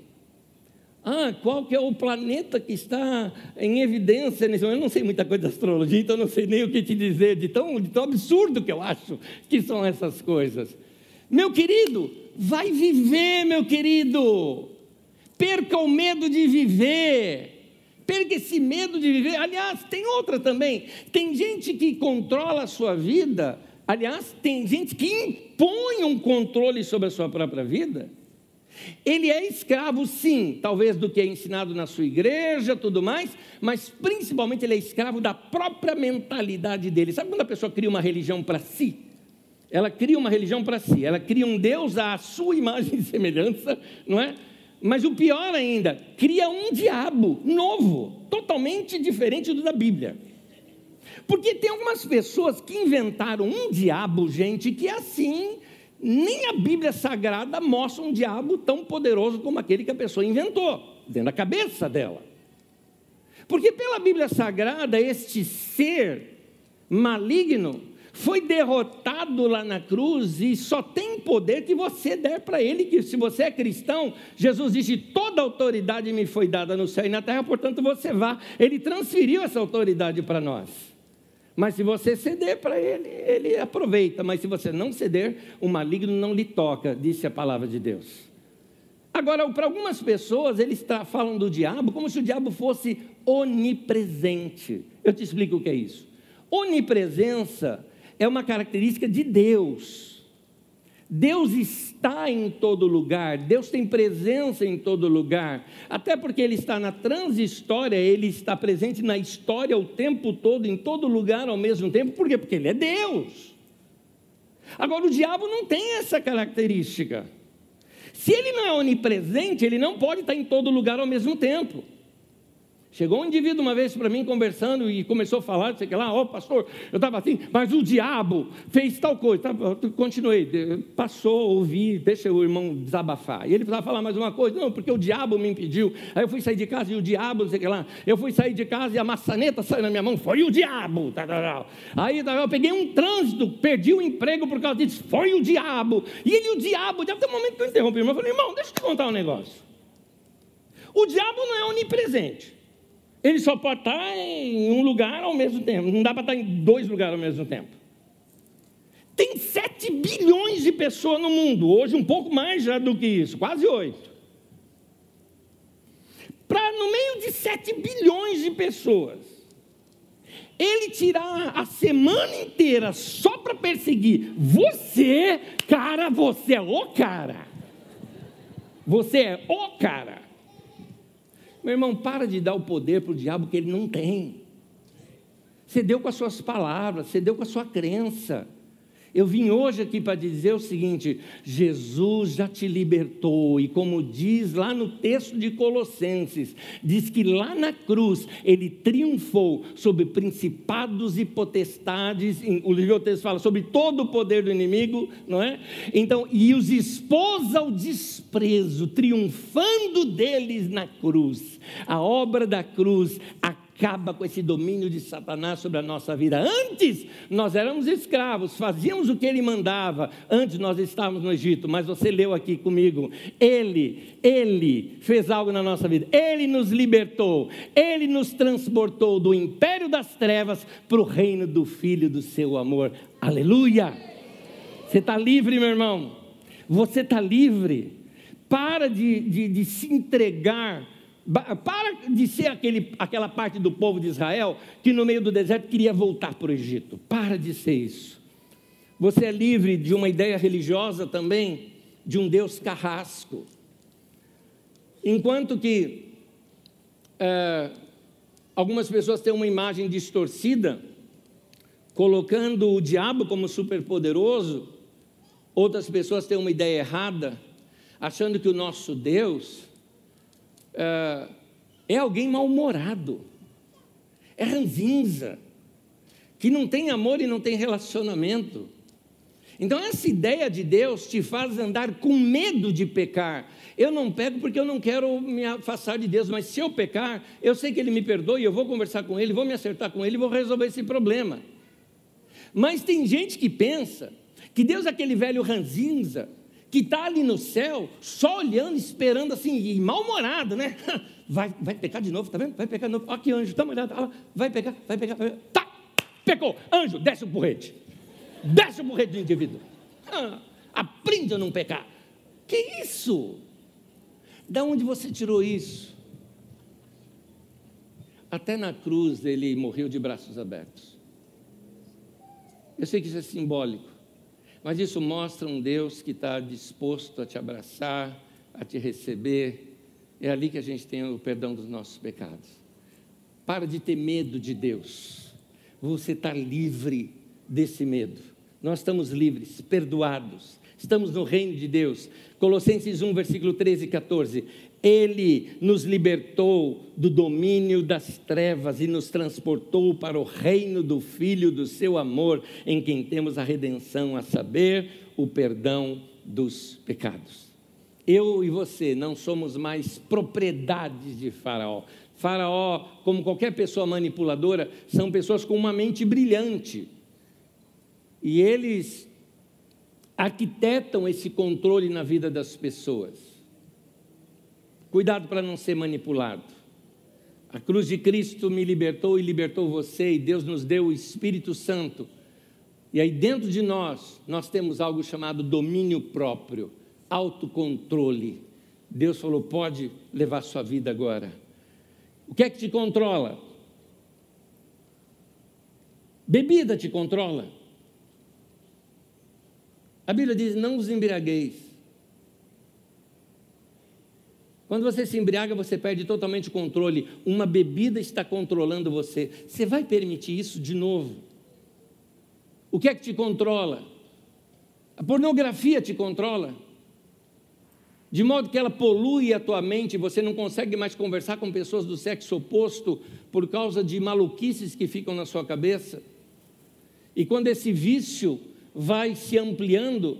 Ah, 1.04 1.34
qual 1.42 1.64
que 1.64 1.74
é 1.74 1.78
o 1.78 1.94
planeta 1.94 2.58
que 2.58 2.72
está 2.72 3.32
em 3.56 3.80
evidência 3.82 4.48
nesse 4.48 4.64
momento? 4.64 4.78
Eu 4.78 4.82
não 4.82 4.88
sei 4.88 5.02
muita 5.02 5.24
coisa 5.24 5.42
de 5.42 5.54
astrologia, 5.54 6.00
então 6.00 6.16
não 6.16 6.26
sei 6.26 6.46
nem 6.46 6.64
o 6.64 6.70
que 6.70 6.82
te 6.82 6.94
dizer, 6.94 7.36
de 7.36 7.48
tão, 7.48 7.78
de 7.78 7.90
tão 7.90 8.04
absurdo 8.04 8.62
que 8.62 8.72
eu 8.72 8.82
acho 8.82 9.18
que 9.48 9.62
são 9.62 9.84
essas 9.84 10.20
coisas. 10.20 10.74
Meu 11.30 11.52
querido, 11.52 12.10
vai 12.34 12.72
viver, 12.72 13.44
meu 13.44 13.64
querido. 13.64 14.70
Perca 15.36 15.78
o 15.78 15.86
medo 15.86 16.28
de 16.28 16.46
viver. 16.46 17.50
Perca 18.06 18.34
esse 18.34 18.58
medo 18.58 18.98
de 18.98 19.12
viver. 19.12 19.36
Aliás, 19.36 19.84
tem 19.90 20.06
outra 20.06 20.40
também. 20.40 20.86
Tem 21.12 21.34
gente 21.34 21.74
que 21.74 21.94
controla 21.94 22.62
a 22.62 22.66
sua 22.66 22.94
vida. 22.94 23.58
Aliás, 23.86 24.34
tem 24.42 24.66
gente 24.66 24.94
que 24.94 25.06
impõe 25.06 26.04
um 26.04 26.18
controle 26.18 26.82
sobre 26.82 27.08
a 27.08 27.10
sua 27.10 27.28
própria 27.28 27.64
vida. 27.64 28.10
Ele 29.04 29.30
é 29.30 29.46
escravo, 29.46 30.06
sim, 30.06 30.58
talvez 30.60 30.96
do 30.96 31.08
que 31.08 31.20
é 31.20 31.26
ensinado 31.26 31.74
na 31.74 31.86
sua 31.86 32.04
igreja, 32.04 32.74
tudo 32.74 33.02
mais, 33.02 33.30
mas 33.60 33.88
principalmente 33.88 34.64
ele 34.64 34.74
é 34.74 34.78
escravo 34.78 35.20
da 35.20 35.32
própria 35.32 35.94
mentalidade 35.94 36.90
dele. 36.90 37.12
Sabe 37.12 37.28
quando 37.28 37.42
a 37.42 37.46
pessoa 37.46 37.70
cria 37.70 37.88
uma 37.88 38.00
religião 38.00 38.42
para 38.42 38.58
si? 38.58 38.96
Ela 39.70 39.90
cria 39.90 40.18
uma 40.18 40.30
religião 40.30 40.62
para 40.62 40.78
si, 40.78 41.04
ela 41.04 41.18
cria 41.18 41.46
um 41.46 41.58
Deus 41.58 41.98
à 41.98 42.16
sua 42.16 42.54
imagem 42.54 42.98
e 42.98 43.02
semelhança, 43.02 43.78
não 44.06 44.20
é? 44.20 44.34
Mas 44.80 45.04
o 45.04 45.14
pior 45.14 45.54
ainda, 45.54 45.98
cria 46.16 46.48
um 46.48 46.72
diabo 46.72 47.40
novo, 47.44 48.26
totalmente 48.30 48.98
diferente 48.98 49.52
do 49.52 49.62
da 49.62 49.72
Bíblia. 49.72 50.16
Porque 51.26 51.54
tem 51.54 51.70
algumas 51.70 52.04
pessoas 52.04 52.60
que 52.60 52.76
inventaram 52.76 53.46
um 53.46 53.70
diabo, 53.70 54.28
gente, 54.28 54.72
que 54.72 54.88
assim, 54.88 55.58
nem 56.00 56.46
a 56.46 56.52
Bíblia 56.52 56.92
Sagrada 56.92 57.60
mostra 57.60 58.04
um 58.04 58.12
diabo 58.12 58.58
tão 58.58 58.84
poderoso 58.84 59.38
como 59.38 59.58
aquele 59.58 59.84
que 59.84 59.90
a 59.90 59.94
pessoa 59.94 60.24
inventou, 60.24 60.82
dentro 61.06 61.26
da 61.26 61.32
cabeça 61.32 61.88
dela. 61.88 62.22
Porque 63.48 63.72
pela 63.72 63.98
Bíblia 63.98 64.28
Sagrada, 64.28 65.00
este 65.00 65.44
ser 65.44 66.34
maligno 66.88 67.80
foi 68.12 68.40
derrotado 68.40 69.46
lá 69.48 69.64
na 69.64 69.80
cruz 69.80 70.40
e 70.40 70.54
só 70.54 70.80
tem 70.80 71.18
poder 71.18 71.62
que 71.62 71.74
você 71.74 72.16
der 72.16 72.40
para 72.40 72.62
ele, 72.62 72.84
que 72.84 73.02
se 73.02 73.16
você 73.16 73.44
é 73.44 73.50
cristão, 73.50 74.14
Jesus 74.36 74.72
disse: 74.72 74.96
toda 74.96 75.42
autoridade 75.42 76.12
me 76.12 76.24
foi 76.24 76.46
dada 76.46 76.76
no 76.76 76.86
céu 76.86 77.04
e 77.04 77.08
na 77.08 77.20
terra, 77.20 77.42
portanto 77.42 77.82
você 77.82 78.12
vá. 78.12 78.38
Ele 78.58 78.78
transferiu 78.78 79.42
essa 79.42 79.58
autoridade 79.58 80.22
para 80.22 80.40
nós. 80.40 80.93
Mas 81.56 81.74
se 81.74 81.82
você 81.82 82.16
ceder 82.16 82.58
para 82.58 82.80
ele, 82.80 83.08
ele 83.08 83.56
aproveita. 83.56 84.24
Mas 84.24 84.40
se 84.40 84.46
você 84.46 84.72
não 84.72 84.92
ceder, 84.92 85.36
o 85.60 85.68
maligno 85.68 86.12
não 86.12 86.34
lhe 86.34 86.44
toca, 86.44 86.94
disse 86.94 87.26
a 87.26 87.30
palavra 87.30 87.66
de 87.66 87.78
Deus. 87.78 88.28
Agora, 89.12 89.48
para 89.50 89.66
algumas 89.66 90.02
pessoas, 90.02 90.58
eles 90.58 90.84
falam 91.06 91.38
do 91.38 91.48
diabo 91.48 91.92
como 91.92 92.10
se 92.10 92.18
o 92.18 92.22
diabo 92.22 92.50
fosse 92.50 92.98
onipresente. 93.24 94.84
Eu 95.04 95.12
te 95.12 95.22
explico 95.22 95.56
o 95.56 95.60
que 95.60 95.68
é 95.68 95.74
isso. 95.74 96.08
Onipresença 96.50 97.86
é 98.18 98.26
uma 98.26 98.42
característica 98.42 99.08
de 99.08 99.22
Deus. 99.22 100.13
Deus 101.08 101.52
está 101.52 102.30
em 102.30 102.50
todo 102.50 102.86
lugar, 102.86 103.38
Deus 103.38 103.70
tem 103.70 103.86
presença 103.86 104.64
em 104.64 104.78
todo 104.78 105.06
lugar, 105.06 105.68
até 105.88 106.16
porque 106.16 106.40
Ele 106.40 106.54
está 106.54 106.80
na 106.80 106.90
transhistória, 106.90 107.96
Ele 107.96 108.26
está 108.26 108.56
presente 108.56 109.02
na 109.02 109.16
história 109.16 109.76
o 109.76 109.84
tempo 109.84 110.32
todo, 110.32 110.66
em 110.66 110.76
todo 110.76 111.06
lugar 111.06 111.48
ao 111.48 111.56
mesmo 111.56 111.90
tempo, 111.90 112.12
por 112.12 112.26
quê? 112.26 112.38
Porque 112.38 112.54
Ele 112.54 112.68
é 112.68 112.74
Deus. 112.74 113.54
Agora, 114.78 115.06
o 115.06 115.10
diabo 115.10 115.46
não 115.46 115.66
tem 115.66 115.98
essa 115.98 116.20
característica. 116.20 117.26
Se 118.12 118.32
ele 118.32 118.52
não 118.52 118.66
é 118.66 118.72
onipresente, 118.72 119.64
ele 119.64 119.78
não 119.78 119.98
pode 119.98 120.22
estar 120.22 120.34
em 120.34 120.44
todo 120.44 120.70
lugar 120.70 120.98
ao 120.98 121.06
mesmo 121.06 121.36
tempo. 121.36 121.84
Chegou 122.94 123.22
um 123.22 123.24
indivíduo 123.24 123.60
uma 123.60 123.74
vez 123.74 123.96
para 123.96 124.08
mim 124.08 124.24
conversando 124.24 124.88
e 124.88 125.02
começou 125.02 125.40
a 125.40 125.42
falar, 125.42 125.76
sei 125.76 125.84
que 125.84 125.96
lá, 125.96 126.14
ó 126.14 126.20
oh, 126.20 126.26
pastor, 126.26 126.64
eu 126.92 126.96
estava 126.96 127.18
assim, 127.18 127.40
mas 127.50 127.72
o 127.72 127.82
diabo 127.82 128.46
fez 128.68 129.00
tal 129.00 129.16
coisa. 129.16 129.52
Continuei, 129.96 130.78
passou, 130.94 131.56
ouvi, 131.56 131.98
deixa 131.98 132.32
o 132.32 132.40
irmão 132.40 132.72
desabafar. 132.72 133.48
E 133.48 133.54
ele 133.54 133.64
precisava 133.64 133.82
falar 133.82 134.00
mais 134.00 134.16
uma 134.16 134.30
coisa, 134.30 134.60
não, 134.60 134.70
porque 134.70 134.92
o 134.92 134.96
diabo 134.96 135.36
me 135.36 135.48
impediu. 135.48 135.92
Aí 136.14 136.22
eu 136.22 136.28
fui 136.28 136.40
sair 136.40 136.54
de 136.54 136.68
casa 136.68 136.92
e 136.92 136.94
o 136.94 137.02
diabo, 137.02 137.42
não 137.42 137.50
sei 137.50 137.58
que 137.58 137.66
lá. 137.66 137.84
Eu 138.06 138.16
fui 138.16 138.30
sair 138.30 138.54
de 138.54 138.64
casa 138.64 138.94
e 138.94 138.98
a 139.00 139.02
maçaneta 139.02 139.60
saiu 139.64 139.82
na 139.82 139.90
minha 139.90 140.02
mão, 140.02 140.16
foi 140.16 140.44
o 140.44 140.50
diabo. 140.52 141.10
Tá. 141.10 141.26
Aí 141.96 142.20
eu 142.20 142.48
peguei 142.48 142.70
um 142.70 142.92
trânsito, 142.92 143.48
perdi 143.48 143.92
o 143.92 144.00
emprego 144.00 144.46
por 144.46 144.60
causa 144.60 144.76
disso, 144.76 145.02
foi 145.08 145.34
o 145.34 145.42
diabo. 145.42 146.04
E 146.24 146.32
ele, 146.32 146.50
o 146.50 146.56
diabo, 146.58 147.04
deve 147.04 147.18
ter 147.18 147.26
um 147.26 147.32
momento 147.32 147.56
que 147.56 147.62
eu 147.62 147.66
interrompi, 147.66 147.98
mas 147.98 148.08
eu 148.10 148.14
falei, 148.14 148.30
irmão, 148.30 148.54
deixa 148.54 148.70
eu 148.70 148.74
te 148.74 148.80
contar 148.80 149.08
um 149.08 149.10
negócio. 149.10 149.64
O 150.94 151.06
diabo 151.06 151.38
não 151.38 151.56
é 151.56 151.64
onipresente. 151.70 152.54
Ele 153.24 153.38
só 153.38 153.56
pode 153.56 153.80
estar 153.80 154.16
em 154.18 154.70
um 154.70 154.82
lugar 154.82 155.24
ao 155.24 155.32
mesmo 155.32 155.62
tempo. 155.62 155.90
Não 155.90 156.02
dá 156.02 156.12
para 156.12 156.20
estar 156.20 156.34
em 156.34 156.44
dois 156.62 156.86
lugares 156.86 157.14
ao 157.14 157.18
mesmo 157.18 157.46
tempo. 157.46 157.68
Tem 159.16 159.38
7 159.38 159.90
bilhões 159.92 160.62
de 160.62 160.72
pessoas 160.72 161.22
no 161.22 161.30
mundo, 161.30 161.70
hoje 161.70 161.96
um 161.96 162.04
pouco 162.04 162.34
mais 162.34 162.64
já 162.64 162.78
do 162.78 162.94
que 162.94 163.06
isso, 163.06 163.38
quase 163.38 163.66
8. 163.66 164.12
Para 166.46 166.72
no 166.72 166.92
meio 166.92 167.20
de 167.20 167.32
7 167.32 167.74
bilhões 167.74 168.42
de 168.42 168.50
pessoas, 168.50 169.20
ele 170.58 170.90
tirar 170.90 171.52
a 171.56 171.64
semana 171.64 172.36
inteira 172.42 172.92
só 172.92 173.38
para 173.38 173.54
perseguir 173.54 174.34
você, 174.36 175.40
cara, 175.66 176.10
você 176.10 176.54
é 176.54 176.60
o 176.60 176.86
cara. 176.88 177.46
Você 178.86 179.18
é 179.20 179.44
o 179.48 179.78
cara. 179.78 180.23
Meu 181.64 181.72
irmão, 181.72 181.96
para 181.96 182.26
de 182.28 182.42
dar 182.42 182.54
o 182.54 182.60
poder 182.60 183.00
para 183.00 183.12
o 183.12 183.16
diabo 183.16 183.46
que 183.46 183.56
ele 183.56 183.72
não 183.72 183.88
tem. 183.88 184.42
Você 185.66 185.82
deu 185.82 185.98
com 185.98 186.08
as 186.08 186.14
suas 186.14 186.40
palavras, 186.42 187.06
você 187.06 187.22
deu 187.22 187.34
com 187.34 187.42
a 187.42 187.46
sua 187.46 187.64
crença. 187.64 188.46
Eu 189.14 189.26
vim 189.26 189.48
hoje 189.48 189.80
aqui 189.80 190.00
para 190.00 190.16
dizer 190.16 190.54
o 190.54 190.58
seguinte: 190.58 191.20
Jesus 191.44 192.34
já 192.34 192.48
te 192.48 192.66
libertou, 192.66 193.60
e 193.60 193.68
como 193.68 194.02
diz 194.02 194.54
lá 194.54 194.74
no 194.74 194.88
texto 194.88 195.38
de 195.38 195.52
Colossenses, 195.52 196.56
diz 196.82 197.08
que 197.08 197.22
lá 197.22 197.54
na 197.54 197.72
cruz 197.72 198.26
ele 198.44 198.68
triunfou 198.68 199.64
sobre 199.76 200.04
principados 200.06 201.16
e 201.16 201.24
potestades, 201.24 202.42
o 202.64 202.72
livro 202.72 202.98
texto 202.98 203.22
fala 203.22 203.38
sobre 203.38 203.62
todo 203.62 204.02
o 204.02 204.08
poder 204.08 204.42
do 204.42 204.50
inimigo, 204.50 205.08
não 205.28 205.42
é? 205.42 205.60
Então, 205.92 206.26
e 206.32 206.52
os 206.52 206.70
expôs 206.70 207.54
ao 207.54 207.70
desprezo, 207.70 208.88
triunfando 208.88 210.04
deles 210.04 210.68
na 210.68 210.86
cruz. 210.86 211.60
A 211.86 212.00
obra 212.00 212.46
da 212.46 212.64
cruz, 212.64 213.20
a 213.40 213.52
acaba 213.76 214.14
com 214.14 214.24
esse 214.24 214.40
domínio 214.40 214.88
de 214.88 215.00
Satanás 215.00 215.58
sobre 215.58 215.78
a 215.78 215.82
nossa 215.82 216.16
vida. 216.16 216.40
Antes 216.40 217.04
nós 217.28 217.56
éramos 217.56 217.88
escravos, 217.88 218.56
fazíamos 218.56 219.08
o 219.08 219.16
que 219.16 219.26
ele 219.26 219.42
mandava. 219.42 220.10
Antes 220.30 220.58
nós 220.58 220.78
estávamos 220.78 221.24
no 221.24 221.32
Egito, 221.32 221.68
mas 221.68 221.84
você 221.84 222.10
leu 222.10 222.32
aqui 222.32 222.56
comigo. 222.56 223.10
Ele, 223.40 224.16
ele 224.22 224.96
fez 225.00 225.28
algo 225.30 225.50
na 225.50 225.62
nossa 225.62 225.88
vida. 225.88 226.06
Ele 226.12 226.46
nos 226.46 226.70
libertou. 226.70 227.48
Ele 227.74 228.06
nos 228.06 228.32
transportou 228.32 229.18
do 229.18 229.34
império 229.34 229.88
das 229.88 230.14
trevas 230.14 230.64
para 230.88 231.00
o 231.00 231.04
reino 231.04 231.46
do 231.46 231.64
Filho 231.64 232.08
do 232.08 232.22
seu 232.22 232.56
amor. 232.56 232.92
Aleluia! 233.20 233.92
Você 234.86 234.98
está 234.98 235.16
livre, 235.16 235.58
meu 235.58 235.70
irmão. 235.70 236.16
Você 236.68 237.00
está 237.00 237.20
livre. 237.20 238.04
Para 238.48 238.88
de, 238.88 239.18
de, 239.20 239.48
de 239.48 239.64
se 239.64 239.92
entregar 239.92 240.93
para 241.64 242.08
de 242.08 242.26
ser 242.28 242.48
aquele, 242.48 242.92
aquela 242.98 243.28
parte 243.28 243.58
do 243.58 243.72
povo 243.72 243.98
de 243.98 244.08
Israel 244.08 244.58
que 244.82 244.92
no 244.92 245.06
meio 245.06 245.22
do 245.22 245.32
deserto 245.32 245.68
queria 245.68 245.92
voltar 245.92 246.34
para 246.34 246.48
o 246.48 246.52
Egito. 246.52 246.98
Para 247.08 247.38
de 247.38 247.54
ser 247.54 247.74
isso. 247.74 248.22
Você 249.00 249.26
é 249.26 249.32
livre 249.32 249.76
de 249.76 249.94
uma 249.94 250.08
ideia 250.08 250.36
religiosa 250.36 251.06
também, 251.06 251.72
de 252.04 252.18
um 252.18 252.28
Deus 252.28 252.58
carrasco. 252.58 253.46
Enquanto 255.02 255.58
que 255.58 256.12
é, 257.18 257.70
algumas 258.54 258.88
pessoas 258.88 259.20
têm 259.20 259.32
uma 259.32 259.46
imagem 259.46 259.88
distorcida, 259.88 260.78
colocando 261.94 262.70
o 262.70 262.80
diabo 262.80 263.26
como 263.26 263.48
superpoderoso, 263.48 264.68
outras 265.54 265.88
pessoas 265.88 266.26
têm 266.26 266.36
uma 266.36 266.50
ideia 266.50 266.80
errada, 266.80 267.40
achando 268.00 268.38
que 268.38 268.48
o 268.48 268.52
nosso 268.52 268.94
Deus 268.94 269.63
é, 270.74 271.28
é 271.88 271.96
alguém 271.96 272.28
mal-humorado, 272.28 273.20
é 274.36 274.44
ranzinza, 274.44 275.38
que 276.38 276.50
não 276.50 276.66
tem 276.66 276.90
amor 276.90 277.20
e 277.20 277.26
não 277.26 277.40
tem 277.40 277.56
relacionamento. 277.56 278.68
Então, 279.58 279.78
essa 279.78 280.08
ideia 280.08 280.50
de 280.50 280.64
Deus 280.64 281.06
te 281.06 281.22
faz 281.22 281.58
andar 281.58 281.94
com 281.94 282.18
medo 282.18 282.72
de 282.72 282.84
pecar. 282.84 283.48
Eu 283.78 283.90
não 283.90 284.10
pego 284.10 284.40
porque 284.40 284.58
eu 284.58 284.64
não 284.64 284.80
quero 284.80 285.20
me 285.20 285.44
afastar 285.44 285.96
de 285.96 286.08
Deus, 286.08 286.28
mas 286.28 286.46
se 286.46 286.60
eu 286.60 286.70
pecar, 286.70 287.22
eu 287.40 287.54
sei 287.54 287.72
que 287.72 287.78
Ele 287.78 287.90
me 287.90 288.02
perdoa 288.02 288.40
e 288.40 288.44
eu 288.44 288.52
vou 288.52 288.66
conversar 288.66 289.04
com 289.04 289.18
Ele, 289.18 289.32
vou 289.32 289.44
me 289.44 289.52
acertar 289.52 289.90
com 289.90 290.04
Ele 290.04 290.18
vou 290.18 290.28
resolver 290.28 290.66
esse 290.66 290.82
problema. 290.82 291.40
Mas 292.52 292.82
tem 292.82 293.06
gente 293.06 293.38
que 293.38 293.48
pensa 293.48 294.12
que 294.54 294.64
Deus 294.64 294.86
é 294.86 294.90
aquele 294.90 295.14
velho 295.14 295.42
ranzinza, 295.42 296.28
que 296.74 296.80
está 296.80 297.04
ali 297.04 297.22
no 297.22 297.38
céu, 297.38 297.88
só 298.00 298.38
olhando, 298.38 298.76
esperando 298.76 299.32
assim, 299.32 299.80
mal-humorado, 299.80 300.56
né? 300.56 300.76
Vai, 301.26 301.54
vai 301.58 301.74
pecar 301.74 302.02
de 302.02 302.10
novo, 302.10 302.28
tá 302.28 302.36
vendo? 302.36 302.54
Vai 302.54 302.66
pecar 302.66 302.86
de 302.86 302.92
novo. 302.92 303.06
Olha 303.08 303.18
que 303.18 303.32
anjo, 303.32 303.54
uma 303.56 303.72
olhada. 303.72 304.10
Vai 304.36 304.50
pecar, 304.50 304.74
vai 304.86 304.98
pecar, 304.98 305.16
vai 305.16 305.30
pecar. 305.30 305.42
Tá, 305.50 305.72
pecou. 306.22 306.54
Anjo, 306.70 306.98
desce 306.98 307.24
o 307.24 307.26
porrete. 307.26 307.74
Desce 308.42 308.82
o 308.82 308.84
porrete 308.84 309.12
do 309.12 309.20
indivíduo. 309.20 309.58
Ah, 310.06 310.38
aprende 310.74 311.32
a 311.32 311.38
não 311.38 311.50
pecar. 311.50 311.86
Que 312.46 312.82
isso? 312.82 313.38
Da 314.46 314.62
onde 314.64 314.84
você 314.84 315.10
tirou 315.10 315.42
isso? 315.42 315.96
Até 318.30 318.58
na 318.58 318.74
cruz 318.74 319.24
ele 319.24 319.56
morreu 319.56 319.88
de 319.88 319.98
braços 319.98 320.36
abertos. 320.36 320.98
Eu 322.78 322.86
sei 322.86 323.00
que 323.00 323.08
isso 323.08 323.16
é 323.16 323.22
simbólico. 323.22 323.93
Mas 324.64 324.78
isso 324.78 324.98
mostra 324.98 325.46
um 325.46 325.60
Deus 325.60 326.00
que 326.00 326.12
está 326.12 326.40
disposto 326.40 327.20
a 327.20 327.26
te 327.26 327.36
abraçar, 327.36 328.18
a 328.54 328.64
te 328.64 328.78
receber. 328.78 329.76
É 330.18 330.30
ali 330.30 330.48
que 330.48 330.56
a 330.56 330.62
gente 330.62 330.86
tem 330.86 331.04
o 331.04 331.18
perdão 331.18 331.54
dos 331.54 331.68
nossos 331.68 331.98
pecados. 331.98 332.48
Para 333.44 333.66
de 333.66 333.78
ter 333.78 333.94
medo 333.94 334.40
de 334.40 334.54
Deus. 334.54 335.34
Você 335.82 336.12
está 336.12 336.32
livre 336.32 337.10
desse 337.46 337.84
medo. 337.84 338.22
Nós 338.62 338.78
estamos 338.78 339.10
livres, 339.10 339.60
perdoados. 339.60 340.58
Estamos 340.78 341.12
no 341.12 341.24
reino 341.24 341.54
de 341.58 341.68
Deus. 341.68 342.08
Colossenses 342.38 343.02
1, 343.02 343.12
versículo 343.12 343.52
13 343.52 343.84
e 343.84 343.88
14. 343.88 344.44
Ele 344.84 345.56
nos 345.62 345.84
libertou 345.84 346.92
do 346.94 347.08
domínio 347.08 347.82
das 347.82 348.18
trevas 348.18 348.82
e 348.82 348.86
nos 348.86 349.08
transportou 349.08 349.94
para 349.94 350.20
o 350.20 350.24
reino 350.24 350.82
do 350.82 351.00
Filho 351.00 351.50
do 351.50 351.66
seu 351.66 351.96
amor, 351.96 352.42
em 352.66 352.82
quem 352.82 353.02
temos 353.02 353.38
a 353.38 353.42
redenção, 353.42 354.14
a 354.14 354.20
saber, 354.20 354.90
o 355.16 355.26
perdão 355.26 356.02
dos 356.22 356.78
pecados. 356.84 357.50
Eu 358.06 358.44
e 358.44 358.50
você 358.50 358.94
não 358.94 359.16
somos 359.16 359.56
mais 359.56 359.96
propriedades 359.96 361.18
de 361.18 361.30
Faraó. 361.30 361.84
Faraó, 362.16 362.80
como 363.04 363.22
qualquer 363.22 363.54
pessoa 363.54 363.86
manipuladora, 363.86 364.70
são 364.86 365.10
pessoas 365.10 365.46
com 365.46 365.56
uma 365.56 365.72
mente 365.72 366.04
brilhante. 366.04 366.88
E 368.22 368.42
eles 368.42 369.08
arquitetam 370.14 371.08
esse 371.08 371.30
controle 371.30 371.88
na 371.88 372.02
vida 372.02 372.30
das 372.30 372.54
pessoas. 372.54 373.33
Cuidado 374.94 375.26
para 375.26 375.42
não 375.42 375.56
ser 375.56 375.74
manipulado. 375.74 376.44
A 377.48 377.58
cruz 377.58 377.88
de 377.88 377.98
Cristo 377.98 378.48
me 378.48 378.64
libertou 378.64 379.18
e 379.18 379.22
libertou 379.22 379.68
você, 379.68 380.12
e 380.12 380.20
Deus 380.20 380.44
nos 380.44 380.64
deu 380.64 380.86
o 380.86 380.92
Espírito 380.92 381.52
Santo. 381.52 382.06
E 382.92 383.00
aí 383.00 383.10
dentro 383.10 383.50
de 383.50 383.60
nós, 383.60 384.20
nós 384.24 384.48
temos 384.48 384.80
algo 384.80 385.02
chamado 385.02 385.42
domínio 385.42 386.00
próprio, 386.00 386.70
autocontrole. 387.10 388.42
Deus 388.88 389.18
falou: 389.18 389.42
pode 389.42 389.90
levar 390.12 390.42
sua 390.42 390.62
vida 390.62 390.92
agora. 390.92 391.32
O 392.28 392.32
que 392.32 392.44
é 392.44 392.48
que 392.48 392.58
te 392.58 392.68
controla? 392.68 393.36
Bebida 396.24 396.76
te 396.76 396.88
controla. 396.88 397.48
A 400.06 400.12
Bíblia 400.12 400.36
diz: 400.36 400.54
não 400.54 400.76
os 400.76 400.88
embriagueis. 400.88 401.63
Quando 404.74 404.82
você 404.82 405.06
se 405.06 405.16
embriaga, 405.16 405.54
você 405.54 405.78
perde 405.78 406.04
totalmente 406.04 406.48
o 406.48 406.50
controle. 406.50 407.06
Uma 407.24 407.46
bebida 407.46 408.00
está 408.00 408.24
controlando 408.24 408.90
você. 408.90 409.30
Você 409.46 409.64
vai 409.64 409.84
permitir 409.84 410.36
isso 410.36 410.58
de 410.58 410.74
novo? 410.74 411.14
O 412.72 412.80
que 412.80 412.88
é 412.88 412.94
que 412.96 413.00
te 413.00 413.14
controla? 413.14 413.84
A 414.96 415.04
pornografia 415.04 415.80
te 415.80 415.94
controla? 415.94 416.56
de 418.10 418.24
modo 418.24 418.48
que 418.48 418.58
ela 418.58 418.70
polui 418.70 419.32
a 419.32 419.38
tua 419.38 419.62
mente, 419.62 419.96
você 419.96 420.20
não 420.20 420.34
consegue 420.34 420.76
mais 420.76 420.94
conversar 420.94 421.36
com 421.36 421.52
pessoas 421.52 421.84
do 421.84 421.96
sexo 421.96 422.34
oposto 422.34 423.00
por 423.30 423.46
causa 423.46 423.82
de 423.82 424.00
maluquices 424.00 424.74
que 424.74 424.88
ficam 424.88 425.14
na 425.14 425.24
sua 425.24 425.44
cabeça. 425.44 426.02
E 427.14 427.24
quando 427.24 427.46
esse 427.46 427.70
vício 427.70 428.40
vai 428.74 429.14
se 429.14 429.38
ampliando, 429.38 430.18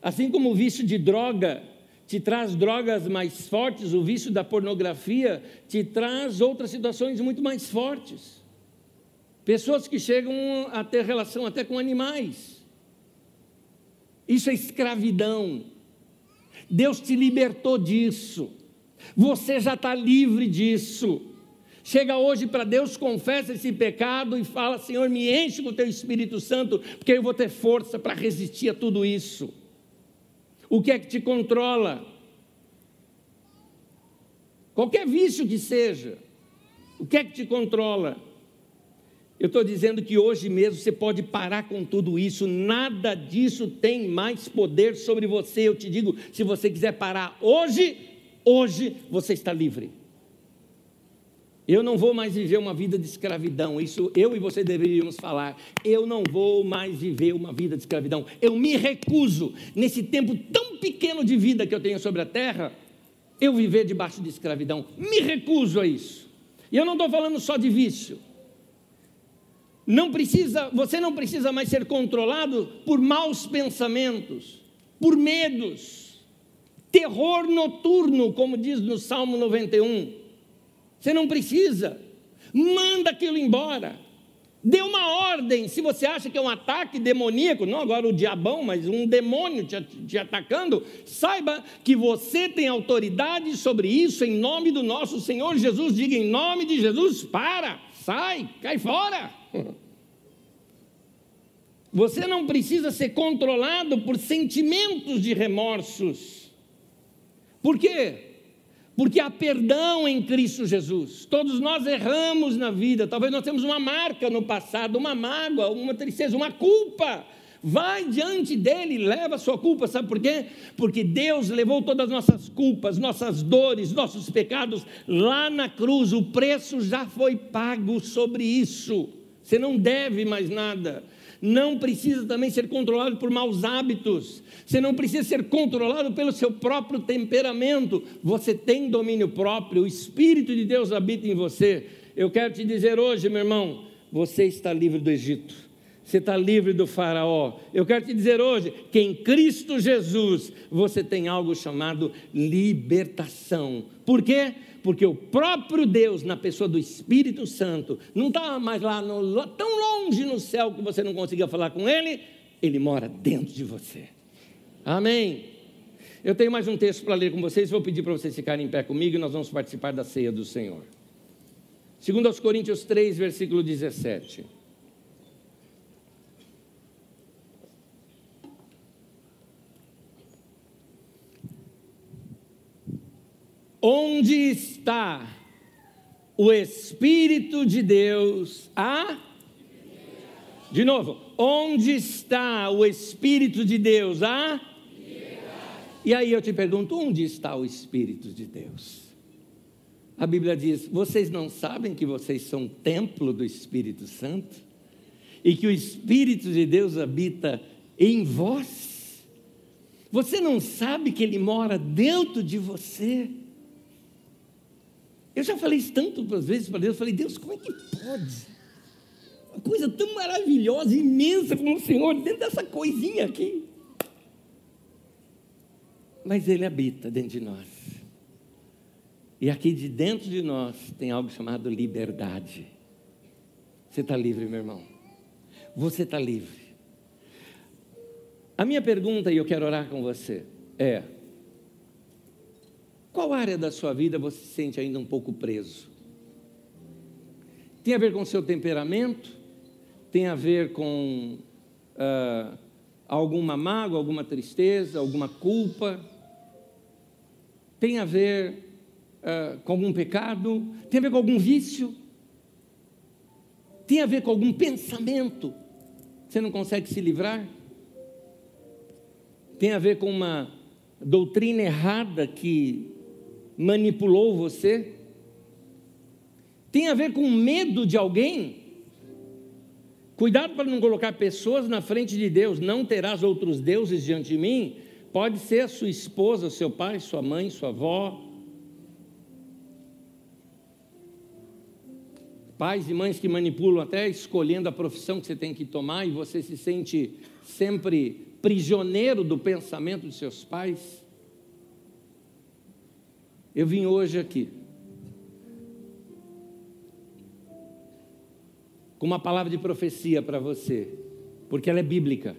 assim 0.00 0.30
como 0.30 0.52
o 0.52 0.54
vício 0.54 0.86
de 0.86 0.98
droga 0.98 1.68
te 2.10 2.18
traz 2.18 2.56
drogas 2.56 3.06
mais 3.06 3.46
fortes, 3.46 3.92
o 3.92 4.02
vício 4.02 4.32
da 4.32 4.42
pornografia 4.42 5.40
te 5.68 5.84
traz 5.84 6.40
outras 6.40 6.68
situações 6.68 7.20
muito 7.20 7.40
mais 7.40 7.70
fortes. 7.70 8.42
Pessoas 9.44 9.86
que 9.86 9.96
chegam 9.96 10.34
a 10.72 10.82
ter 10.82 11.04
relação 11.04 11.46
até 11.46 11.62
com 11.62 11.78
animais. 11.78 12.66
Isso 14.26 14.50
é 14.50 14.54
escravidão. 14.54 15.66
Deus 16.68 16.98
te 16.98 17.14
libertou 17.14 17.78
disso. 17.78 18.50
Você 19.16 19.60
já 19.60 19.74
está 19.74 19.94
livre 19.94 20.48
disso. 20.48 21.22
Chega 21.84 22.18
hoje 22.18 22.48
para 22.48 22.64
Deus, 22.64 22.96
confessa 22.96 23.52
esse 23.52 23.70
pecado 23.70 24.36
e 24.36 24.42
fala: 24.42 24.80
Senhor, 24.80 25.08
me 25.08 25.30
enche 25.30 25.62
com 25.62 25.68
o 25.68 25.72
teu 25.72 25.86
Espírito 25.86 26.40
Santo, 26.40 26.80
porque 26.80 27.12
eu 27.12 27.22
vou 27.22 27.32
ter 27.32 27.48
força 27.48 28.00
para 28.00 28.14
resistir 28.14 28.68
a 28.68 28.74
tudo 28.74 29.04
isso. 29.04 29.59
O 30.70 30.80
que 30.80 30.92
é 30.92 30.98
que 31.00 31.08
te 31.08 31.20
controla? 31.20 32.06
Qualquer 34.72 35.04
vício 35.06 35.46
que 35.46 35.58
seja, 35.58 36.16
o 36.96 37.04
que 37.04 37.16
é 37.16 37.24
que 37.24 37.32
te 37.32 37.44
controla? 37.44 38.16
Eu 39.38 39.48
estou 39.48 39.64
dizendo 39.64 40.00
que 40.00 40.16
hoje 40.16 40.48
mesmo 40.48 40.78
você 40.78 40.92
pode 40.92 41.24
parar 41.24 41.68
com 41.68 41.84
tudo 41.84 42.18
isso, 42.18 42.46
nada 42.46 43.14
disso 43.14 43.66
tem 43.66 44.06
mais 44.06 44.48
poder 44.48 44.94
sobre 44.94 45.26
você. 45.26 45.62
Eu 45.62 45.74
te 45.74 45.90
digo, 45.90 46.14
se 46.32 46.44
você 46.44 46.70
quiser 46.70 46.92
parar 46.92 47.36
hoje, 47.40 47.96
hoje 48.44 48.96
você 49.10 49.32
está 49.32 49.52
livre. 49.52 49.90
Eu 51.72 51.84
não 51.84 51.96
vou 51.96 52.12
mais 52.12 52.34
viver 52.34 52.58
uma 52.58 52.74
vida 52.74 52.98
de 52.98 53.06
escravidão. 53.06 53.80
Isso 53.80 54.10
eu 54.16 54.34
e 54.34 54.40
você 54.40 54.64
deveríamos 54.64 55.14
falar. 55.14 55.56
Eu 55.84 56.04
não 56.04 56.24
vou 56.28 56.64
mais 56.64 56.98
viver 56.98 57.32
uma 57.32 57.52
vida 57.52 57.76
de 57.76 57.84
escravidão. 57.84 58.26
Eu 58.42 58.56
me 58.56 58.76
recuso, 58.76 59.54
nesse 59.72 60.02
tempo 60.02 60.36
tão 60.52 60.78
pequeno 60.78 61.24
de 61.24 61.36
vida 61.36 61.64
que 61.64 61.72
eu 61.72 61.78
tenho 61.78 62.00
sobre 62.00 62.22
a 62.22 62.26
terra, 62.26 62.72
eu 63.40 63.54
viver 63.54 63.84
debaixo 63.84 64.20
de 64.20 64.28
escravidão. 64.28 64.84
Me 64.98 65.20
recuso 65.20 65.78
a 65.78 65.86
isso. 65.86 66.28
E 66.72 66.76
eu 66.76 66.84
não 66.84 66.94
estou 66.94 67.08
falando 67.08 67.38
só 67.38 67.56
de 67.56 67.70
vício. 67.70 68.18
Não 69.86 70.10
precisa, 70.10 70.70
você 70.72 70.98
não 70.98 71.14
precisa 71.14 71.52
mais 71.52 71.68
ser 71.68 71.84
controlado 71.84 72.66
por 72.84 73.00
maus 73.00 73.46
pensamentos, 73.46 74.60
por 74.98 75.16
medos, 75.16 76.18
terror 76.90 77.48
noturno, 77.48 78.32
como 78.32 78.56
diz 78.56 78.80
no 78.80 78.98
Salmo 78.98 79.36
91. 79.36 80.19
Você 81.00 81.14
não 81.14 81.26
precisa. 81.26 82.00
Manda 82.52 83.10
aquilo 83.10 83.38
embora. 83.38 83.98
Dê 84.62 84.82
uma 84.82 85.30
ordem. 85.30 85.68
Se 85.68 85.80
você 85.80 86.04
acha 86.04 86.28
que 86.28 86.36
é 86.36 86.40
um 86.40 86.48
ataque 86.48 86.98
demoníaco, 86.98 87.64
não 87.64 87.80
agora 87.80 88.06
o 88.06 88.12
diabão, 88.12 88.62
mas 88.62 88.86
um 88.86 89.06
demônio 89.06 89.64
te, 89.64 89.80
te, 90.06 90.18
atacando, 90.18 90.84
saiba 91.06 91.64
que 91.82 91.96
você 91.96 92.46
tem 92.46 92.68
autoridade 92.68 93.56
sobre 93.56 93.88
isso 93.88 94.22
em 94.22 94.38
nome 94.38 94.70
do 94.70 94.82
nosso 94.82 95.18
Senhor 95.18 95.56
Jesus. 95.56 95.96
Diga 95.96 96.14
em 96.14 96.28
nome 96.28 96.66
de 96.66 96.78
Jesus: 96.78 97.24
para, 97.24 97.80
sai, 97.94 98.48
cai 98.60 98.78
fora. 98.78 99.30
Você 101.92 102.24
não 102.24 102.46
precisa 102.46 102.92
ser 102.92 103.08
controlado 103.08 103.98
por 104.02 104.16
sentimentos 104.16 105.20
de 105.20 105.34
remorsos. 105.34 106.52
Por 107.60 107.76
quê? 107.76 108.29
Porque 108.96 109.20
há 109.20 109.30
perdão 109.30 110.06
em 110.06 110.22
Cristo 110.22 110.66
Jesus. 110.66 111.24
Todos 111.24 111.60
nós 111.60 111.86
erramos 111.86 112.56
na 112.56 112.70
vida, 112.70 113.06
talvez 113.06 113.32
nós 113.32 113.44
temos 113.44 113.64
uma 113.64 113.78
marca 113.78 114.28
no 114.28 114.42
passado, 114.42 114.96
uma 114.96 115.14
mágoa, 115.14 115.70
uma 115.70 115.94
tristeza, 115.94 116.36
uma 116.36 116.50
culpa. 116.50 117.24
Vai 117.62 118.06
diante 118.06 118.56
dele, 118.56 118.96
leva 118.96 119.34
a 119.34 119.38
sua 119.38 119.58
culpa, 119.58 119.86
sabe 119.86 120.08
por 120.08 120.18
quê? 120.18 120.46
Porque 120.76 121.04
Deus 121.04 121.50
levou 121.50 121.82
todas 121.82 122.06
as 122.06 122.10
nossas 122.10 122.48
culpas, 122.48 122.96
nossas 122.96 123.42
dores, 123.42 123.92
nossos 123.92 124.30
pecados 124.30 124.86
lá 125.06 125.50
na 125.50 125.68
cruz, 125.68 126.14
o 126.14 126.22
preço 126.22 126.80
já 126.80 127.04
foi 127.04 127.36
pago 127.36 128.00
sobre 128.00 128.44
isso. 128.44 129.10
Você 129.42 129.58
não 129.58 129.76
deve 129.76 130.24
mais 130.24 130.48
nada 130.48 131.04
não 131.40 131.78
precisa 131.78 132.26
também 132.26 132.50
ser 132.50 132.68
controlado 132.68 133.16
por 133.16 133.30
maus 133.30 133.64
hábitos, 133.64 134.42
você 134.64 134.80
não 134.80 134.94
precisa 134.94 135.22
ser 135.22 135.44
controlado 135.44 136.12
pelo 136.12 136.32
seu 136.32 136.52
próprio 136.52 137.00
temperamento, 137.00 138.02
você 138.22 138.54
tem 138.54 138.90
domínio 138.90 139.28
próprio, 139.28 139.82
o 139.82 139.86
Espírito 139.86 140.54
de 140.54 140.64
Deus 140.64 140.92
habita 140.92 141.26
em 141.26 141.34
você. 141.34 141.86
Eu 142.16 142.30
quero 142.30 142.52
te 142.52 142.64
dizer 142.64 142.98
hoje, 142.98 143.28
meu 143.28 143.38
irmão, 143.38 143.84
você 144.12 144.44
está 144.44 144.72
livre 144.72 144.98
do 144.98 145.10
Egito. 145.10 145.70
Você 146.10 146.18
está 146.18 146.36
livre 146.36 146.72
do 146.72 146.88
Faraó. 146.88 147.60
Eu 147.72 147.86
quero 147.86 148.04
te 148.04 148.12
dizer 148.12 148.40
hoje 148.40 148.74
que 148.90 148.98
em 148.98 149.14
Cristo 149.14 149.78
Jesus 149.78 150.52
você 150.68 151.04
tem 151.04 151.28
algo 151.28 151.54
chamado 151.54 152.10
libertação. 152.34 153.84
Por 154.04 154.20
quê? 154.20 154.54
Porque 154.82 155.04
o 155.04 155.14
próprio 155.14 155.86
Deus, 155.86 156.22
na 156.22 156.36
pessoa 156.36 156.68
do 156.68 156.78
Espírito 156.78 157.46
Santo, 157.46 157.98
não 158.14 158.28
está 158.28 158.58
mais 158.58 158.80
lá, 158.80 159.00
no, 159.02 159.46
tão 159.48 159.68
longe 159.68 160.24
no 160.24 160.40
céu 160.40 160.72
que 160.72 160.82
você 160.82 161.02
não 161.02 161.14
consiga 161.14 161.46
falar 161.46 161.70
com 161.70 161.88
Ele, 161.88 162.20
Ele 162.62 162.78
mora 162.78 163.08
dentro 163.08 163.52
de 163.52 163.64
você. 163.64 164.04
Amém. 164.84 165.44
Eu 166.22 166.34
tenho 166.34 166.50
mais 166.50 166.68
um 166.68 166.76
texto 166.76 167.04
para 167.04 167.14
ler 167.14 167.32
com 167.32 167.40
vocês, 167.40 167.70
vou 167.70 167.80
pedir 167.80 168.02
para 168.02 168.12
vocês 168.12 168.34
ficarem 168.34 168.66
em 168.66 168.68
pé 168.68 168.82
comigo 168.82 169.16
e 169.16 169.18
nós 169.18 169.32
vamos 169.32 169.48
participar 169.48 169.92
da 169.92 170.04
ceia 170.04 170.30
do 170.30 170.44
Senhor. 170.44 170.82
Segundo 171.98 172.26
aos 172.26 172.40
Coríntios 172.40 172.84
3, 172.84 173.16
versículo 173.16 173.62
17. 173.62 174.44
Onde 183.82 184.34
está 184.34 185.26
o 186.36 186.52
Espírito 186.52 187.64
de 187.64 187.82
Deus? 187.82 188.70
A 188.76 189.18
de 190.72 190.84
novo, 190.84 191.18
onde 191.36 191.90
está 191.90 192.70
o 192.70 192.86
Espírito 192.86 193.64
de 193.64 193.76
Deus? 193.76 194.22
A 194.22 194.60
e 196.04 196.14
aí 196.14 196.32
eu 196.32 196.40
te 196.40 196.52
pergunto, 196.52 196.98
onde 196.98 197.22
está 197.22 197.54
o 197.54 197.64
Espírito 197.64 198.28
de 198.32 198.46
Deus? 198.46 199.10
A 200.16 200.26
Bíblia 200.26 200.56
diz: 200.56 200.86
vocês 200.86 201.30
não 201.30 201.48
sabem 201.48 201.94
que 201.94 202.06
vocês 202.06 202.42
são 202.42 202.68
templo 202.68 203.32
do 203.32 203.44
Espírito 203.44 204.06
Santo? 204.06 204.56
E 205.42 205.54
que 205.56 205.66
o 205.66 205.70
Espírito 205.70 206.52
de 206.52 206.66
Deus 206.66 206.96
habita 206.96 207.60
em 207.98 208.24
vós? 208.24 209.24
Você 210.12 210.40
não 210.40 210.60
sabe 210.60 211.12
que 211.12 211.22
ele 211.22 211.38
mora 211.38 211.78
dentro 211.78 212.42
de 212.42 212.58
você? 212.58 213.30
Eu 215.34 215.42
já 215.42 215.56
falei 215.56 215.78
isso 215.78 215.92
tantas 215.92 216.46
vezes 216.46 216.68
para 216.68 216.80
Deus, 216.80 216.98
falei, 216.98 217.14
Deus, 217.14 217.38
como 217.38 217.52
é 217.52 217.56
que 217.56 217.72
pode? 217.72 218.46
Uma 219.52 219.60
coisa 219.60 219.88
tão 219.88 220.14
maravilhosa, 220.14 220.94
imensa 220.94 221.56
como 221.56 221.76
o 221.76 221.80
Senhor, 221.80 222.14
dentro 222.22 222.40
dessa 222.40 222.64
coisinha 222.64 223.26
aqui. 223.26 223.64
Mas 226.24 226.48
Ele 226.48 226.64
habita 226.64 227.10
dentro 227.10 227.30
de 227.30 227.40
nós. 227.40 227.66
E 229.40 229.48
aqui 229.48 229.72
de 229.72 229.88
dentro 229.88 230.28
de 230.28 230.42
nós 230.42 230.76
tem 230.98 231.10
algo 231.10 231.30
chamado 231.30 231.70
liberdade. 231.70 232.66
Você 233.88 234.02
está 234.02 234.16
livre, 234.16 234.46
meu 234.46 234.58
irmão. 234.58 234.82
Você 235.74 236.02
está 236.02 236.18
livre. 236.18 236.60
A 238.56 238.64
minha 238.64 238.82
pergunta, 238.82 239.32
e 239.32 239.38
eu 239.38 239.44
quero 239.44 239.64
orar 239.64 239.88
com 239.88 240.02
você, 240.02 240.44
é: 240.78 241.02
qual 243.12 243.32
área 243.32 243.58
da 243.58 243.70
sua 243.70 243.92
vida 243.92 244.18
você 244.18 244.38
se 244.38 244.54
sente 244.54 244.80
ainda 244.80 244.98
um 244.98 245.04
pouco 245.04 245.32
preso? 245.32 245.88
Tem 247.82 247.94
a 247.94 247.98
ver 247.98 248.12
com 248.12 248.24
seu 248.24 248.42
temperamento? 248.42 249.36
Tem 250.12 250.26
a 250.26 250.34
ver 250.34 250.72
com 250.72 251.38
uh, 251.96 252.58
alguma 253.08 253.56
mágoa, 253.56 253.98
alguma 253.98 254.22
tristeza, 254.22 254.98
alguma 254.98 255.28
culpa? 255.28 256.00
Tem 257.78 257.98
a 257.98 258.04
ver 258.04 258.64
uh, 259.22 259.58
com 259.60 259.72
algum 259.72 259.92
pecado? 259.92 260.66
Tem 260.90 260.98
a 260.98 261.02
ver 261.02 261.10
com 261.10 261.16
algum 261.16 261.38
vício? 261.38 261.94
Tem 263.86 264.02
a 264.02 264.06
ver 264.06 264.22
com 264.22 264.30
algum 264.30 264.52
pensamento? 264.52 265.52
Você 266.28 266.40
não 266.40 266.52
consegue 266.52 266.88
se 266.88 267.00
livrar? 267.00 267.44
Tem 269.58 269.72
a 269.72 269.78
ver 269.78 269.98
com 269.98 270.10
uma 270.10 270.48
doutrina 271.00 271.62
errada 271.62 272.26
que 272.26 272.89
manipulou 273.60 274.38
você? 274.38 274.94
Tem 276.72 276.88
a 276.88 276.94
ver 276.94 277.12
com 277.12 277.30
medo 277.30 277.84
de 277.84 277.96
alguém? 277.96 278.56
Cuidado 280.16 280.54
para 280.54 280.64
não 280.64 280.80
colocar 280.80 281.12
pessoas 281.12 281.68
na 281.68 281.82
frente 281.82 282.16
de 282.16 282.30
Deus. 282.30 282.58
Não 282.58 282.86
terás 282.86 283.22
outros 283.22 283.60
deuses 283.60 284.02
diante 284.02 284.30
de 284.30 284.38
mim. 284.38 284.76
Pode 285.12 285.38
ser 285.38 285.60
a 285.60 285.68
sua 285.68 285.90
esposa, 285.90 286.48
seu 286.48 286.70
pai, 286.70 287.00
sua 287.00 287.20
mãe, 287.20 287.50
sua 287.50 287.68
avó. 287.68 288.22
Pais 292.56 292.88
e 292.88 292.94
mães 292.94 293.18
que 293.18 293.28
manipulam 293.28 293.82
até 293.82 294.08
escolhendo 294.08 294.68
a 294.70 294.72
profissão 294.72 295.20
que 295.20 295.26
você 295.26 295.36
tem 295.36 295.52
que 295.52 295.66
tomar 295.66 296.06
e 296.06 296.10
você 296.10 296.42
se 296.42 296.56
sente 296.56 297.14
sempre 297.44 298.34
prisioneiro 298.40 299.22
do 299.22 299.36
pensamento 299.36 300.08
de 300.08 300.14
seus 300.14 300.44
pais. 300.44 301.02
Eu 303.54 303.66
vim 303.66 303.86
hoje 303.86 304.18
aqui 304.18 304.48
com 308.98 309.06
uma 309.06 309.18
palavra 309.18 309.50
de 309.50 309.58
profecia 309.58 310.22
para 310.22 310.38
você, 310.38 310.88
porque 311.48 311.70
ela 311.70 311.80
é 311.80 311.82
bíblica. 311.82 312.36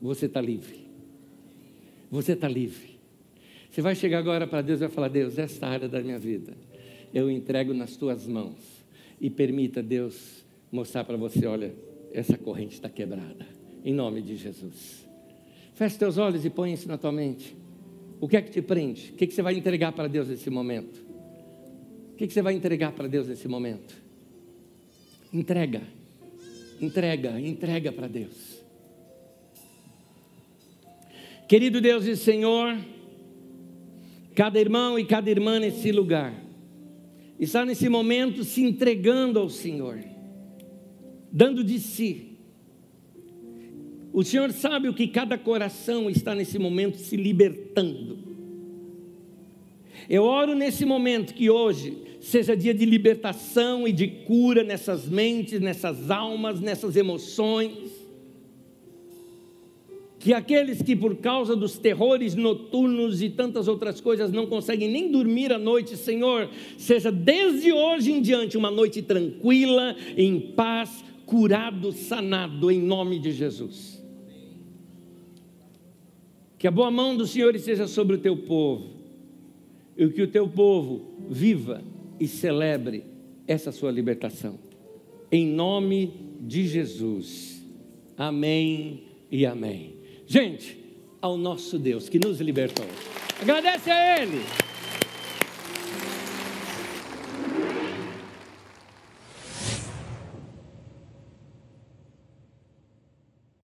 Você 0.00 0.26
está 0.26 0.40
livre. 0.40 0.88
Você 2.10 2.32
está 2.32 2.48
livre. 2.48 2.98
Você 3.70 3.80
vai 3.80 3.94
chegar 3.94 4.18
agora 4.18 4.46
para 4.46 4.62
Deus 4.62 4.80
e 4.80 4.86
vai 4.86 4.88
falar: 4.88 5.08
Deus, 5.08 5.38
esta 5.38 5.66
área 5.66 5.88
da 5.88 6.00
minha 6.00 6.18
vida 6.18 6.54
eu 7.12 7.30
entrego 7.30 7.74
nas 7.74 7.96
tuas 7.96 8.26
mãos. 8.26 8.80
E 9.20 9.28
permita 9.28 9.82
Deus 9.82 10.44
mostrar 10.72 11.04
para 11.04 11.16
você: 11.16 11.46
olha, 11.46 11.74
essa 12.12 12.38
corrente 12.38 12.74
está 12.74 12.88
quebrada. 12.88 13.46
Em 13.84 13.92
nome 13.92 14.22
de 14.22 14.36
Jesus. 14.36 15.06
Feche 15.74 15.98
teus 15.98 16.18
olhos 16.18 16.44
e 16.44 16.50
põe 16.50 16.72
isso 16.72 16.88
na 16.88 16.98
tua 16.98 17.12
mente. 17.12 17.54
O 18.20 18.28
que 18.28 18.36
é 18.36 18.42
que 18.42 18.50
te 18.50 18.60
prende? 18.60 19.12
O 19.12 19.14
que, 19.14 19.24
é 19.24 19.26
que 19.26 19.32
você 19.32 19.40
vai 19.40 19.54
entregar 19.54 19.92
para 19.92 20.06
Deus 20.06 20.28
nesse 20.28 20.50
momento? 20.50 21.00
O 22.12 22.16
que, 22.16 22.24
é 22.24 22.26
que 22.26 22.34
você 22.34 22.42
vai 22.42 22.52
entregar 22.52 22.92
para 22.92 23.08
Deus 23.08 23.26
nesse 23.26 23.48
momento? 23.48 23.96
Entrega, 25.32 25.82
entrega, 26.80 27.40
entrega 27.40 27.90
para 27.90 28.06
Deus. 28.06 28.60
Querido 31.48 31.80
Deus 31.80 32.04
e 32.04 32.14
Senhor, 32.14 32.76
cada 34.34 34.60
irmão 34.60 34.98
e 34.98 35.04
cada 35.04 35.30
irmã 35.30 35.58
nesse 35.58 35.90
lugar 35.90 36.34
está 37.38 37.64
nesse 37.64 37.88
momento 37.88 38.44
se 38.44 38.62
entregando 38.62 39.38
ao 39.38 39.48
Senhor, 39.48 39.98
dando 41.32 41.64
de 41.64 41.80
si. 41.80 42.29
O 44.12 44.24
Senhor 44.24 44.50
sabe 44.50 44.88
o 44.88 44.94
que 44.94 45.06
cada 45.06 45.38
coração 45.38 46.10
está 46.10 46.34
nesse 46.34 46.58
momento 46.58 46.98
se 46.98 47.16
libertando. 47.16 48.18
Eu 50.08 50.24
oro 50.24 50.54
nesse 50.56 50.84
momento 50.84 51.32
que 51.32 51.48
hoje 51.48 51.96
seja 52.20 52.56
dia 52.56 52.74
de 52.74 52.84
libertação 52.84 53.86
e 53.86 53.92
de 53.92 54.08
cura 54.08 54.64
nessas 54.64 55.08
mentes, 55.08 55.60
nessas 55.60 56.10
almas, 56.10 56.60
nessas 56.60 56.96
emoções. 56.96 58.00
Que 60.18 60.34
aqueles 60.34 60.82
que, 60.82 60.96
por 60.96 61.16
causa 61.16 61.54
dos 61.54 61.78
terrores 61.78 62.34
noturnos 62.34 63.22
e 63.22 63.30
tantas 63.30 63.68
outras 63.68 64.00
coisas, 64.00 64.32
não 64.32 64.46
conseguem 64.46 64.90
nem 64.90 65.10
dormir 65.10 65.52
à 65.52 65.58
noite, 65.58 65.96
Senhor, 65.96 66.50
seja 66.76 67.10
desde 67.12 67.72
hoje 67.72 68.12
em 68.12 68.20
diante 68.20 68.58
uma 68.58 68.70
noite 68.70 69.00
tranquila, 69.00 69.96
em 70.16 70.38
paz, 70.40 71.04
curado, 71.24 71.92
sanado, 71.92 72.70
em 72.70 72.82
nome 72.82 73.18
de 73.18 73.32
Jesus. 73.32 73.99
Que 76.60 76.68
a 76.68 76.70
boa 76.70 76.90
mão 76.90 77.16
do 77.16 77.26
Senhor 77.26 77.56
esteja 77.56 77.86
sobre 77.86 78.16
o 78.16 78.18
teu 78.18 78.36
povo, 78.36 78.90
e 79.96 80.06
que 80.10 80.20
o 80.20 80.28
teu 80.28 80.46
povo 80.46 81.26
viva 81.30 81.82
e 82.20 82.28
celebre 82.28 83.02
essa 83.48 83.72
sua 83.72 83.90
libertação. 83.90 84.58
Em 85.32 85.46
nome 85.46 86.12
de 86.38 86.66
Jesus. 86.66 87.64
Amém 88.14 89.04
e 89.30 89.46
amém. 89.46 89.94
Gente, 90.26 90.76
ao 91.18 91.38
nosso 91.38 91.78
Deus 91.78 92.10
que 92.10 92.18
nos 92.18 92.42
libertou. 92.42 92.84
Agradece 93.40 93.90
a 93.90 94.20
Ele. 94.20 94.42